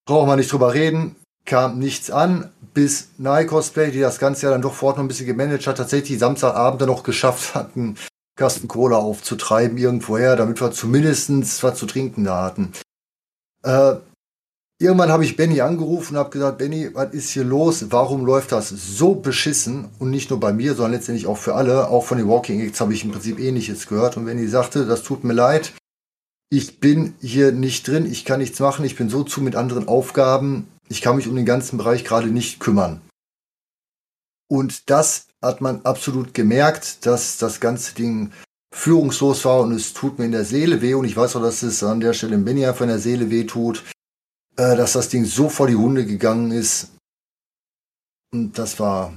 [0.07, 1.17] brauchen wir nicht drüber reden.
[1.47, 5.09] Kam nichts an, bis Nike Cosplay, die das ganze Jahr dann doch fort noch ein
[5.09, 7.97] bisschen gemanagt hat, tatsächlich Samstagabend dann noch geschafft hatten,
[8.37, 12.73] Kasten Cola aufzutreiben irgendwoher, damit wir zumindest was zu trinken da hatten.
[13.63, 13.97] Äh,
[14.81, 17.87] irgendwann habe ich Benny angerufen und habe gesagt, Benny, was ist hier los?
[17.91, 19.89] Warum läuft das so beschissen?
[19.99, 21.89] Und nicht nur bei mir, sondern letztendlich auch für alle.
[21.89, 24.17] Auch von den Walking Acts habe ich im Prinzip ähnliches gehört.
[24.17, 25.73] Und Benny sagte, das tut mir leid.
[26.53, 29.87] Ich bin hier nicht drin, ich kann nichts machen, ich bin so zu mit anderen
[29.87, 33.01] Aufgaben, ich kann mich um den ganzen Bereich gerade nicht kümmern.
[34.49, 38.33] Und das hat man absolut gemerkt, dass das ganze Ding
[38.73, 41.63] führungslos war und es tut mir in der Seele weh und ich weiß auch, dass
[41.63, 43.85] es an der Stelle Benny einfach in der Seele weh tut,
[44.57, 46.93] äh, dass das Ding so vor die Hunde gegangen ist.
[48.33, 49.13] Und das war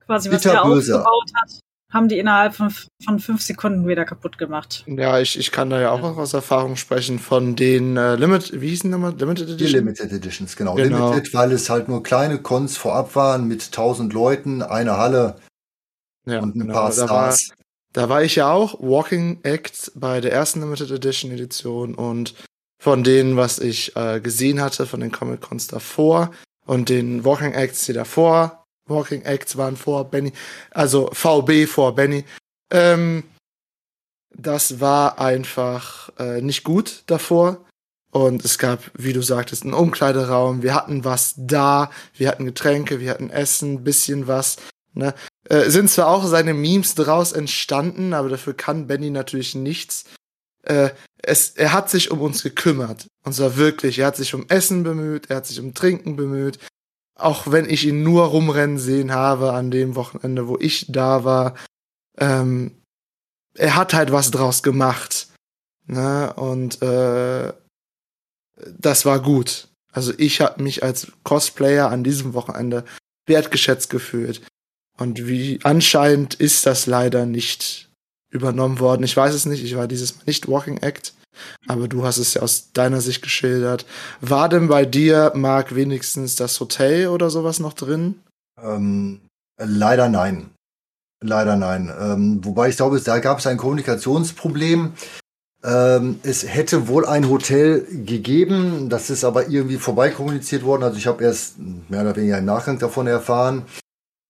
[0.00, 1.60] quasi was er aufgebaut hat,
[1.94, 2.74] haben die innerhalb von,
[3.04, 4.84] von fünf Sekunden wieder kaputt gemacht.
[4.86, 8.60] Ja, ich, ich kann da ja auch noch aus Erfahrung sprechen von den äh, Limit,
[8.60, 9.14] wie hießen die nochmal?
[9.16, 9.70] Limited Editions?
[9.70, 10.74] Die Limited Editions, genau.
[10.74, 11.10] genau.
[11.10, 15.36] Limited, weil es halt nur kleine Cons vorab waren mit tausend Leuten, eine Halle
[16.26, 16.74] ja, und ein genau.
[16.74, 17.50] paar Stars.
[17.92, 21.94] Da war, da war ich ja auch Walking Act bei der ersten Limited Edition Edition
[21.94, 22.34] und
[22.82, 26.32] von denen, was ich äh, gesehen hatte, von den Comic Cons davor
[26.66, 30.32] und den Walking Acts, die davor Walking Acts waren vor Benny,
[30.70, 32.24] also VB vor Benny.
[32.70, 33.24] Ähm,
[34.36, 37.64] das war einfach äh, nicht gut davor.
[38.10, 40.62] Und es gab, wie du sagtest, einen Umkleideraum.
[40.62, 41.90] Wir hatten was da.
[42.16, 44.56] Wir hatten Getränke, wir hatten Essen, bisschen was.
[44.92, 45.14] Ne?
[45.48, 50.04] Äh, sind zwar auch seine Memes draus entstanden, aber dafür kann Benny natürlich nichts.
[50.62, 53.08] Äh, es, er hat sich um uns gekümmert.
[53.24, 53.98] Und zwar wirklich.
[53.98, 56.58] Er hat sich um Essen bemüht, er hat sich um Trinken bemüht
[57.16, 61.54] auch wenn ich ihn nur rumrennen sehen habe an dem Wochenende, wo ich da war,
[62.18, 62.82] ähm,
[63.56, 65.28] er hat halt was draus gemacht.
[65.86, 66.32] Ne?
[66.34, 67.52] Und äh,
[68.78, 69.68] das war gut.
[69.92, 72.84] Also ich habe mich als Cosplayer an diesem Wochenende
[73.26, 74.42] wertgeschätzt gefühlt.
[74.98, 77.90] Und wie anscheinend ist das leider nicht
[78.30, 79.04] übernommen worden.
[79.04, 79.62] Ich weiß es nicht.
[79.62, 81.14] Ich war dieses Mal nicht Walking Act.
[81.66, 83.86] Aber du hast es ja aus deiner Sicht geschildert.
[84.20, 88.20] War denn bei dir, Marc, wenigstens das Hotel oder sowas noch drin?
[88.62, 89.20] Ähm,
[89.58, 90.50] leider nein.
[91.22, 91.92] Leider nein.
[91.98, 94.92] Ähm, wobei ich glaube, da gab es ein Kommunikationsproblem.
[95.62, 100.82] Ähm, es hätte wohl ein Hotel gegeben, das ist aber irgendwie vorbeikommuniziert worden.
[100.82, 101.54] Also ich habe erst
[101.88, 103.64] mehr oder weniger im Nachgang davon erfahren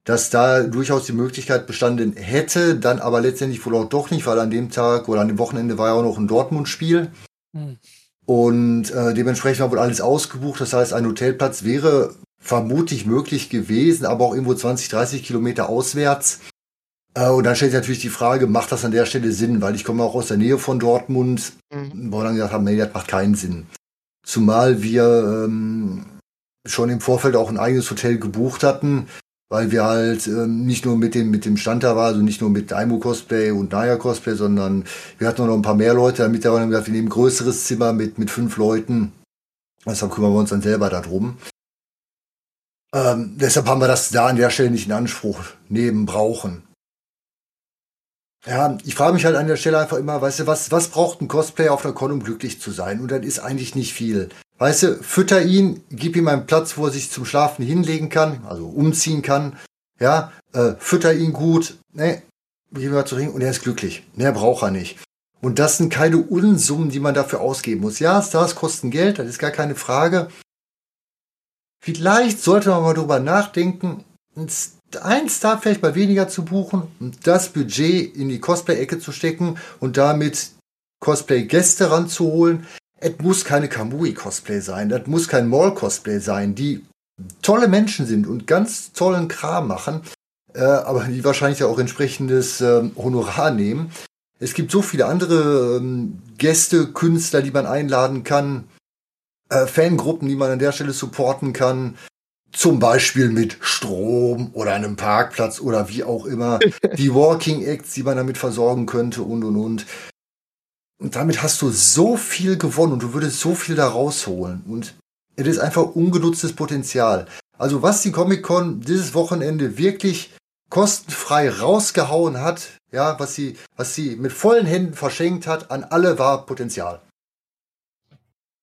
[0.04, 4.38] dass da durchaus die Möglichkeit bestanden hätte, dann aber letztendlich wohl auch doch nicht, weil
[4.38, 7.10] an dem Tag oder an dem Wochenende war ja auch noch ein Dortmund-Spiel.
[7.56, 7.78] Hm.
[8.26, 10.60] Und äh, dementsprechend war wohl alles ausgebucht.
[10.60, 16.40] Das heißt, ein Hotelplatz wäre vermutlich möglich gewesen, aber auch irgendwo 20, 30 Kilometer auswärts.
[17.14, 19.62] Äh, und dann stellt sich natürlich die Frage, macht das an der Stelle Sinn?
[19.62, 22.12] Weil ich komme auch aus der Nähe von Dortmund, mhm.
[22.12, 23.66] wo wir dann gesagt haben, nee, das macht keinen Sinn.
[24.26, 26.04] Zumal wir ähm,
[26.66, 29.06] schon im Vorfeld auch ein eigenes Hotel gebucht hatten,
[29.48, 32.40] weil wir halt ähm, nicht nur mit dem, mit dem Stand da waren, also nicht
[32.40, 34.84] nur mit Daimo Cosplay und Naya Cosplay, sondern
[35.18, 37.92] wir hatten noch ein paar mehr Leute damit, haben gesagt, wir nehmen ein größeres Zimmer
[37.92, 39.12] mit, mit fünf Leuten.
[39.86, 41.36] Deshalb kümmern wir uns dann selber darum.
[42.94, 46.62] Ähm, deshalb haben wir das da an der Stelle nicht in Anspruch nehmen brauchen.
[48.46, 51.20] Ja, ich frage mich halt an der Stelle einfach immer, weißt du, was, was braucht
[51.20, 53.00] ein Cosplayer auf einer Con, um glücklich zu sein?
[53.00, 54.28] Und das ist eigentlich nicht viel.
[54.58, 58.44] Weißt du, fütter ihn, gib ihm einen Platz, wo er sich zum Schlafen hinlegen kann,
[58.46, 59.56] also umziehen kann.
[59.98, 62.22] Ja, äh, fütter ihn gut, ne,
[62.72, 64.06] gib ihm was zu trinken und er ist glücklich.
[64.14, 64.98] Mehr braucht er nicht.
[65.40, 67.98] Und das sind keine Unsummen, die man dafür ausgeben muss.
[67.98, 70.28] Ja, Stars kosten Geld, das ist gar keine Frage.
[71.82, 74.04] vielleicht sollte man mal drüber nachdenken,
[74.96, 76.82] ein Star vielleicht mal weniger zu buchen
[77.22, 80.50] das Budget in die Cosplay-Ecke zu stecken und damit
[81.00, 82.66] Cosplay-Gäste ranzuholen.
[82.98, 86.84] Es muss keine Kamui-Cosplay sein, das muss kein Mall-Cosplay sein, die
[87.42, 90.00] tolle Menschen sind und ganz tollen Kram machen,
[90.54, 93.90] äh, aber die wahrscheinlich auch entsprechendes äh, Honorar nehmen.
[94.40, 98.64] Es gibt so viele andere ähm, Gäste, Künstler, die man einladen kann,
[99.50, 101.96] äh, Fangruppen, die man an der Stelle supporten kann.
[102.54, 106.58] Zum Beispiel mit Strom oder einem Parkplatz oder wie auch immer.
[106.96, 109.86] die Walking Acts, die man damit versorgen könnte und und und.
[110.98, 114.62] Und damit hast du so viel gewonnen und du würdest so viel da rausholen.
[114.66, 114.94] Und
[115.36, 117.26] es ist einfach ungenutztes Potenzial.
[117.58, 120.32] Also was die Comic-Con dieses Wochenende wirklich
[120.70, 126.18] kostenfrei rausgehauen hat, ja, was sie, was sie mit vollen Händen verschenkt hat, an alle
[126.18, 127.00] war Potenzial.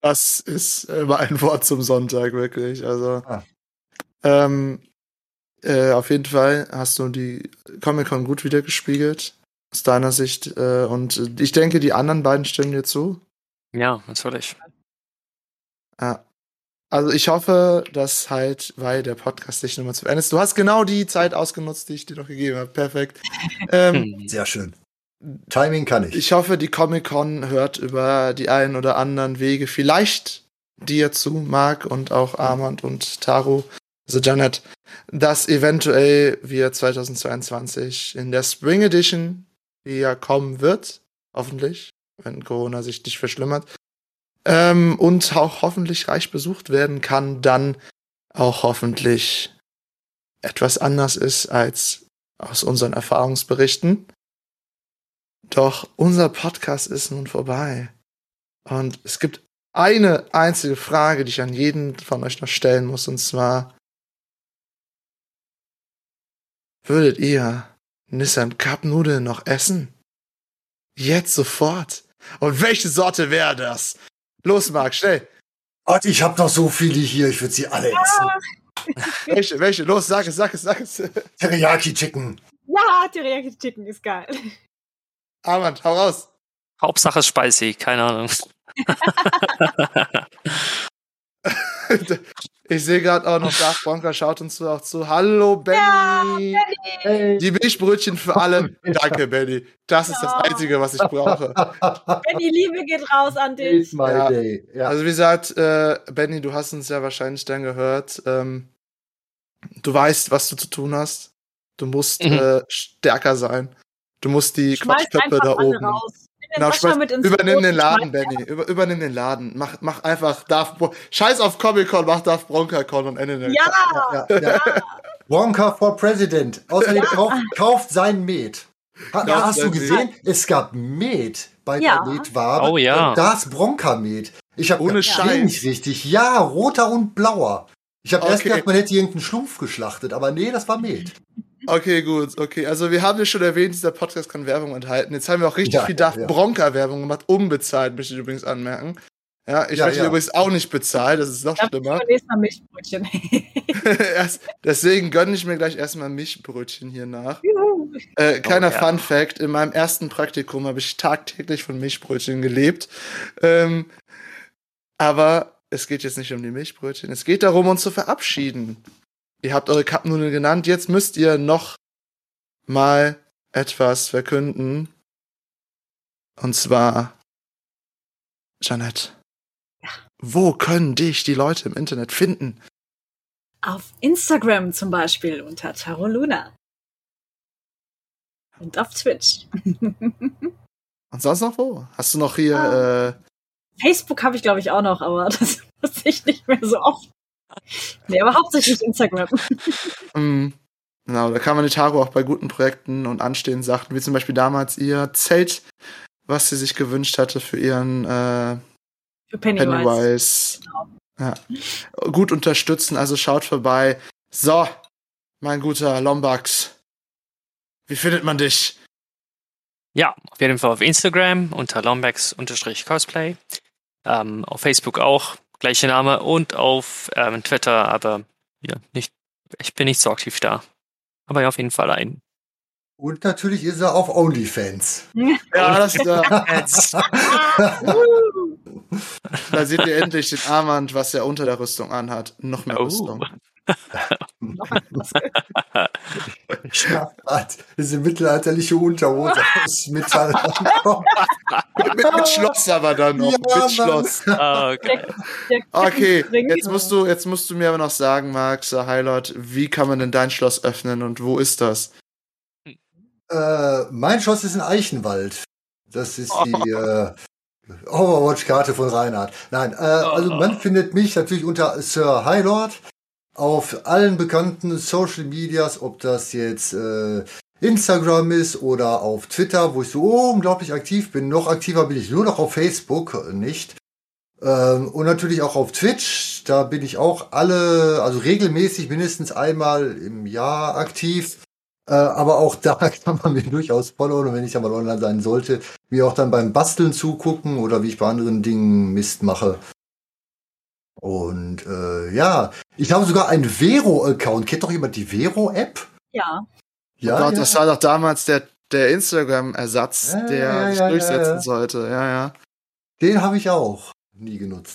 [0.00, 2.84] Das ist immer ein Wort zum Sonntag, wirklich.
[2.84, 3.44] Also, ah.
[4.22, 4.80] Ähm,
[5.62, 7.50] äh, auf jeden Fall hast du die
[7.80, 9.34] Comic-Con gut wiedergespiegelt,
[9.72, 10.56] aus deiner Sicht.
[10.56, 13.20] Äh, und ich denke, die anderen beiden stimmen dir zu.
[13.72, 14.56] Ja, natürlich.
[16.00, 16.24] Ja.
[16.90, 20.30] Also ich hoffe, dass halt, weil der Podcast nicht nochmal zu Ende ist.
[20.30, 22.70] Du hast genau die Zeit ausgenutzt, die ich dir noch gegeben habe.
[22.70, 23.20] Perfekt.
[23.70, 24.74] Ähm, Sehr schön.
[25.48, 26.16] Timing kann ich.
[26.16, 30.44] Ich hoffe, die Comic-Con hört über die einen oder anderen Wege vielleicht
[30.76, 33.64] dir zu, Marc und auch Armand und Taro,
[34.12, 34.60] also Janet,
[35.10, 39.46] dass eventuell wir 2022 in der Spring Edition,
[39.86, 41.00] die ja kommen wird,
[41.34, 41.90] hoffentlich,
[42.22, 43.74] wenn Corona sich nicht verschlimmert,
[44.44, 47.78] ähm, und auch hoffentlich reich besucht werden kann, dann
[48.34, 49.54] auch hoffentlich
[50.42, 52.06] etwas anders ist als
[52.38, 54.06] aus unseren Erfahrungsberichten.
[55.48, 57.90] Doch unser Podcast ist nun vorbei.
[58.68, 59.42] Und es gibt
[59.72, 63.74] eine einzige Frage, die ich an jeden von euch noch stellen muss, und zwar,
[66.84, 67.68] würdet ihr
[68.08, 69.94] Nissan Cup Nudeln noch essen?
[70.98, 72.04] Jetzt sofort.
[72.40, 73.98] Und welche Sorte wäre das?
[74.44, 75.28] Los, Marc, schnell.
[75.84, 78.28] Gott, ich hab noch so viele hier, ich würde sie alle essen.
[79.26, 79.82] welche, welche?
[79.84, 81.02] Los, sag es, sag es, sag es.
[81.38, 82.40] Teriyaki Chicken.
[82.66, 84.26] Ja, Teriyaki Chicken ist geil.
[85.44, 86.28] Armand, hau raus.
[86.80, 88.30] Hauptsache spicy, keine Ahnung.
[92.68, 95.08] ich sehe gerade auch noch, Darth Bronca schaut uns auch zu.
[95.08, 96.52] Hallo, Benny.
[96.52, 96.60] Ja,
[97.02, 97.38] Benny.
[97.38, 98.76] Die Milchbrötchen für alle.
[98.82, 99.66] Danke, Benny.
[99.86, 101.52] Das ist das Einzige, was ich brauche.
[102.22, 103.92] Benny, Liebe geht raus an dich.
[103.92, 104.30] Ja.
[104.30, 104.88] Ja.
[104.88, 108.22] Also wie gesagt, äh, Benny, du hast uns ja wahrscheinlich dann gehört.
[108.26, 108.68] Ähm,
[109.82, 111.32] du weißt, was du zu tun hast.
[111.76, 112.32] Du musst mhm.
[112.32, 113.74] äh, stärker sein.
[114.20, 115.84] Du musst die Quatschköpfe da oben.
[116.54, 118.42] Genau, schmeiß, übernimm Boot, den Laden, Benny.
[118.44, 119.52] Über, übernimm den Laden.
[119.54, 120.76] Mach, mach einfach Darth
[121.10, 123.70] Scheiß auf Comic-Con, mach Darth Bronca-Con und Ende ja,
[124.12, 124.60] ja, ja, ja.
[125.28, 126.62] Bronca for President.
[126.68, 127.04] Außerdem ja.
[127.04, 128.66] kauft, kauft sein Met.
[129.14, 130.10] Ha, ja, hast du gesehen?
[130.24, 132.04] Es gab Met bei ja.
[132.04, 132.70] der Metwabe.
[132.70, 133.14] Oh ja.
[133.14, 134.32] Das Bronca-Met.
[134.56, 136.04] Ich habe ohne Scheiß nicht richtig.
[136.04, 137.68] Ja, roter und blauer.
[138.04, 138.32] Ich habe okay.
[138.32, 141.12] erst gedacht, man hätte irgendeinen Schlumpf geschlachtet, aber nee, das war Met.
[141.66, 142.66] Okay, gut, okay.
[142.66, 145.14] Also wir haben ja schon erwähnt, dieser Podcast kann Werbung enthalten.
[145.14, 146.10] Jetzt haben wir auch richtig ja, viel ja.
[146.10, 148.96] Bronca-Werbung gemacht, unbezahlt, möchte ich übrigens anmerken.
[149.46, 150.06] Ja, ich ja, möchte ja.
[150.06, 152.00] übrigens auch nicht bezahlt, das ist noch ich schlimmer.
[152.28, 153.08] Mal Milchbrötchen.
[154.14, 157.42] Erst, deswegen gönne ich mir gleich erstmal Milchbrötchen hier nach.
[158.16, 158.78] Äh, kleiner oh, ja.
[158.78, 162.88] Fun Fact: In meinem ersten Praktikum habe ich tagtäglich von Milchbrötchen gelebt.
[163.42, 163.86] Ähm,
[164.96, 168.76] aber es geht jetzt nicht um die Milchbrötchen, es geht darum, uns zu verabschieden.
[169.42, 170.66] Ihr habt eure Cup-Nudeln genannt.
[170.66, 171.76] Jetzt müsst ihr noch
[172.66, 173.18] mal
[173.50, 174.88] etwas verkünden.
[176.40, 177.18] Und zwar,
[178.62, 179.10] Janette,
[179.82, 179.90] ja.
[180.22, 182.60] wo können dich die Leute im Internet finden?
[183.60, 186.54] Auf Instagram zum Beispiel unter Taroluna.
[188.60, 189.46] Und auf Twitch.
[191.12, 191.86] Und sonst noch wo?
[191.92, 192.58] Hast du noch hier.
[192.58, 193.08] Ah.
[193.08, 193.14] Äh,
[193.80, 197.10] Facebook habe ich, glaube ich, auch noch, aber das nutze ich nicht mehr so oft.
[198.08, 199.28] Nee, aber hauptsächlich Instagram.
[200.14, 200.52] mm,
[201.06, 204.12] genau, da kann man die Taro auch bei guten Projekten und anstehenden Sachen, wie zum
[204.12, 205.62] Beispiel damals ihr Zelt,
[206.26, 208.56] was sie sich gewünscht hatte für ihren äh,
[209.28, 209.66] für Pennywise.
[209.66, 210.60] Pennywise.
[210.60, 210.88] Genau.
[211.18, 211.34] Ja.
[212.10, 214.00] Gut unterstützen, also schaut vorbei.
[214.30, 214.68] So,
[215.40, 216.74] mein guter Lombax.
[217.86, 218.78] Wie findet man dich?
[219.94, 223.36] Ja, auf jeden Fall auf Instagram unter lombax-cosplay.
[224.04, 228.24] Ähm, auf Facebook auch gleiche Name und auf ähm, Twitter, aber
[228.62, 229.12] ja, nicht,
[229.60, 230.62] ich bin nicht so aktiv da.
[231.26, 232.20] Aber ja, auf jeden Fall ein.
[232.96, 235.08] Und natürlich ist er auf OnlyFans.
[235.14, 236.22] ja, das ist er.
[239.50, 242.34] Da seht ihr endlich den Armand, was er unter der Rüstung anhat.
[242.40, 242.84] Noch mehr oh.
[242.84, 243.24] Rüstung.
[246.72, 247.58] Schnappbart.
[247.78, 249.34] Diese mittelalterliche Unterhose
[249.64, 250.32] aus Metall.
[251.78, 253.30] mit, mit, Schloss aber dann noch.
[253.30, 253.70] Ja, mit Mann.
[253.70, 254.22] Schloss.
[254.26, 255.06] Oh, okay.
[255.72, 259.86] okay, jetzt musst, du, jetzt musst du mir aber noch sagen, Max, Highlight, wie kann
[259.88, 261.92] man denn dein Schloss öffnen und wo ist das?
[263.30, 265.44] Äh, mein Schloss ist in Eichenwald.
[265.90, 267.12] Das ist die äh,
[267.86, 269.32] Overwatch-Karte von Reinhard.
[269.50, 272.72] Nein, äh, also man findet mich natürlich unter Sir Highlord
[273.42, 277.24] auf allen bekannten Social Medias, ob das jetzt äh,
[277.60, 281.26] Instagram ist oder auf Twitter, wo ich so unglaublich aktiv bin.
[281.26, 283.74] Noch aktiver bin ich nur noch auf Facebook, nicht.
[284.40, 286.44] Ähm, und natürlich auch auf Twitch.
[286.44, 291.38] Da bin ich auch alle, also regelmäßig mindestens einmal im Jahr aktiv.
[291.90, 292.74] Äh, aber auch da
[293.04, 295.60] kann man mir durchaus followen und wenn ich einmal online sein sollte,
[295.90, 299.58] wie auch dann beim Basteln zugucken oder wie ich bei anderen Dingen Mist mache.
[301.00, 304.46] Und äh, ja, ich habe sogar einen Vero-Account.
[304.46, 305.86] Kennt doch jemand die Vero-App?
[306.12, 306.46] Ja.
[306.98, 307.40] Ja, oh Gott, ja.
[307.40, 311.78] das war doch damals der, der Instagram-Ersatz, ja, der ja, sich durchsetzen sollte.
[311.88, 312.32] Ja, ja.
[313.00, 314.74] Den habe ich auch nie genutzt.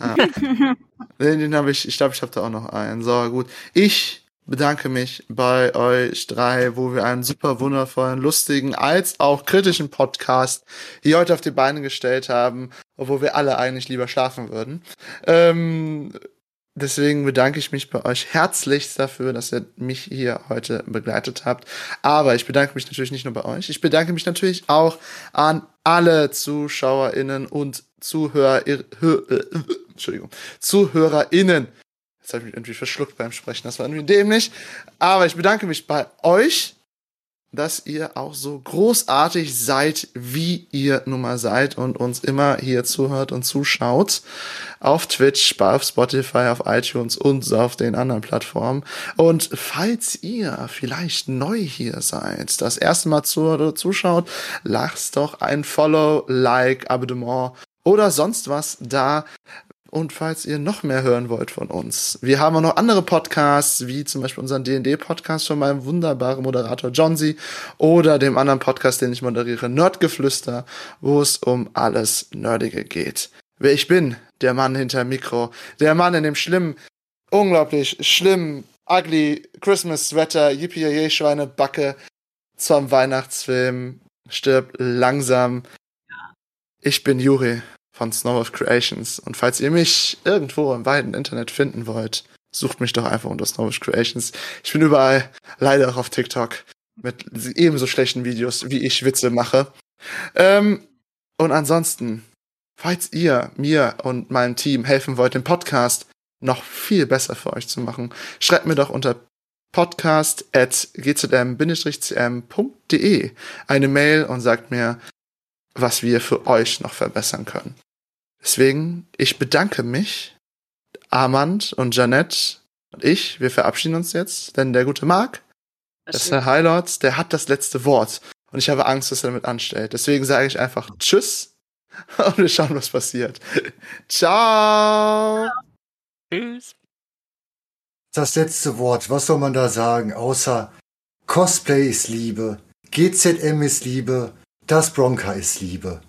[0.00, 0.14] Ah.
[1.20, 3.02] den, den habe ich, ich glaube, ich habe da auch noch einen.
[3.02, 3.48] So, gut.
[3.74, 9.90] Ich bedanke mich bei euch drei, wo wir einen super wundervollen, lustigen als auch kritischen
[9.90, 10.64] Podcast
[11.02, 12.70] hier heute auf die Beine gestellt haben,
[13.02, 14.82] obwohl wir alle eigentlich lieber schlafen würden.
[15.26, 16.12] Ähm,
[16.74, 21.68] deswegen bedanke ich mich bei euch herzlichst dafür, dass ihr mich hier heute begleitet habt.
[22.02, 24.98] Aber ich bedanke mich natürlich nicht nur bei euch, ich bedanke mich natürlich auch
[25.32, 28.82] an alle ZuschauerInnen und Zuhörer, äh,
[29.90, 30.30] Entschuldigung,
[30.60, 31.68] ZuhörerInnen
[32.22, 33.62] Jetzt habe ich mich irgendwie verschluckt beim Sprechen.
[33.64, 34.52] Das war irgendwie dämlich.
[35.00, 36.76] Aber ich bedanke mich bei euch,
[37.52, 42.84] dass ihr auch so großartig seid, wie ihr nun mal seid und uns immer hier
[42.84, 44.22] zuhört und zuschaut.
[44.80, 48.84] Auf Twitch, auf Spotify, auf iTunes und auf den anderen Plattformen.
[49.16, 54.28] Und falls ihr vielleicht neu hier seid, das erste Mal zuhört oder zuschaut,
[54.64, 57.52] lasst doch ein Follow, Like, Abonnement
[57.84, 59.24] oder sonst was da.
[59.94, 63.86] Und falls ihr noch mehr hören wollt von uns, wir haben auch noch andere Podcasts,
[63.86, 67.36] wie zum Beispiel unseren D&D-Podcast von meinem wunderbaren Moderator Johnsy
[67.76, 70.64] oder dem anderen Podcast, den ich moderiere, Nerdgeflüster,
[71.02, 73.28] wo es um alles Nerdige geht.
[73.58, 76.76] Wer ich bin, der Mann hinter Mikro, der Mann in dem schlimmen,
[77.30, 81.96] unglaublich schlimmen, ugly Christmas Sweater, yippie Schweine Backe
[82.56, 85.64] zum Weihnachtsfilm, stirbt langsam.
[86.80, 87.60] Ich bin Juri
[87.92, 89.18] von Snow of Creations.
[89.18, 92.24] Und falls ihr mich irgendwo im weiten Internet finden wollt,
[92.54, 94.32] sucht mich doch einfach unter Snow of Creations.
[94.64, 96.64] Ich bin überall, leider auch auf TikTok,
[97.00, 97.24] mit
[97.56, 99.72] ebenso schlechten Videos, wie ich Witze mache.
[100.34, 100.86] Ähm,
[101.38, 102.24] und ansonsten,
[102.78, 106.06] falls ihr mir und meinem Team helfen wollt, den Podcast
[106.40, 109.16] noch viel besser für euch zu machen, schreibt mir doch unter
[109.72, 111.60] podcast at gzm-cm.de
[113.66, 115.00] eine Mail und sagt mir,
[115.74, 117.74] was wir für euch noch verbessern können.
[118.42, 120.36] Deswegen, ich bedanke mich.
[121.10, 122.56] Armand und Janette
[122.92, 125.42] und ich, wir verabschieden uns jetzt, denn der gute Marc,
[126.06, 128.20] das ist der Highlord, der hat das letzte Wort.
[128.50, 129.92] Und ich habe Angst, was er damit anstellt.
[129.92, 131.54] Deswegen sage ich einfach Tschüss
[132.18, 133.40] und wir schauen, was passiert.
[134.08, 135.48] Ciao.
[136.32, 136.74] Tschüss.
[138.14, 140.72] Das letzte Wort, was soll man da sagen, außer
[141.26, 142.60] Cosplay ist Liebe,
[142.90, 144.34] GZM ist Liebe,
[144.66, 146.02] das Bronca ist Liebe.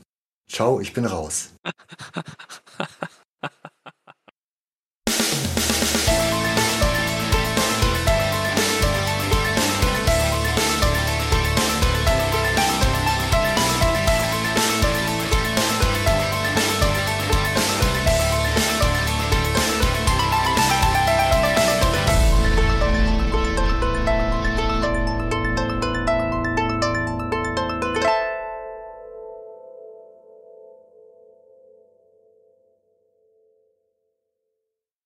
[0.53, 1.55] Ciao, ich bin raus.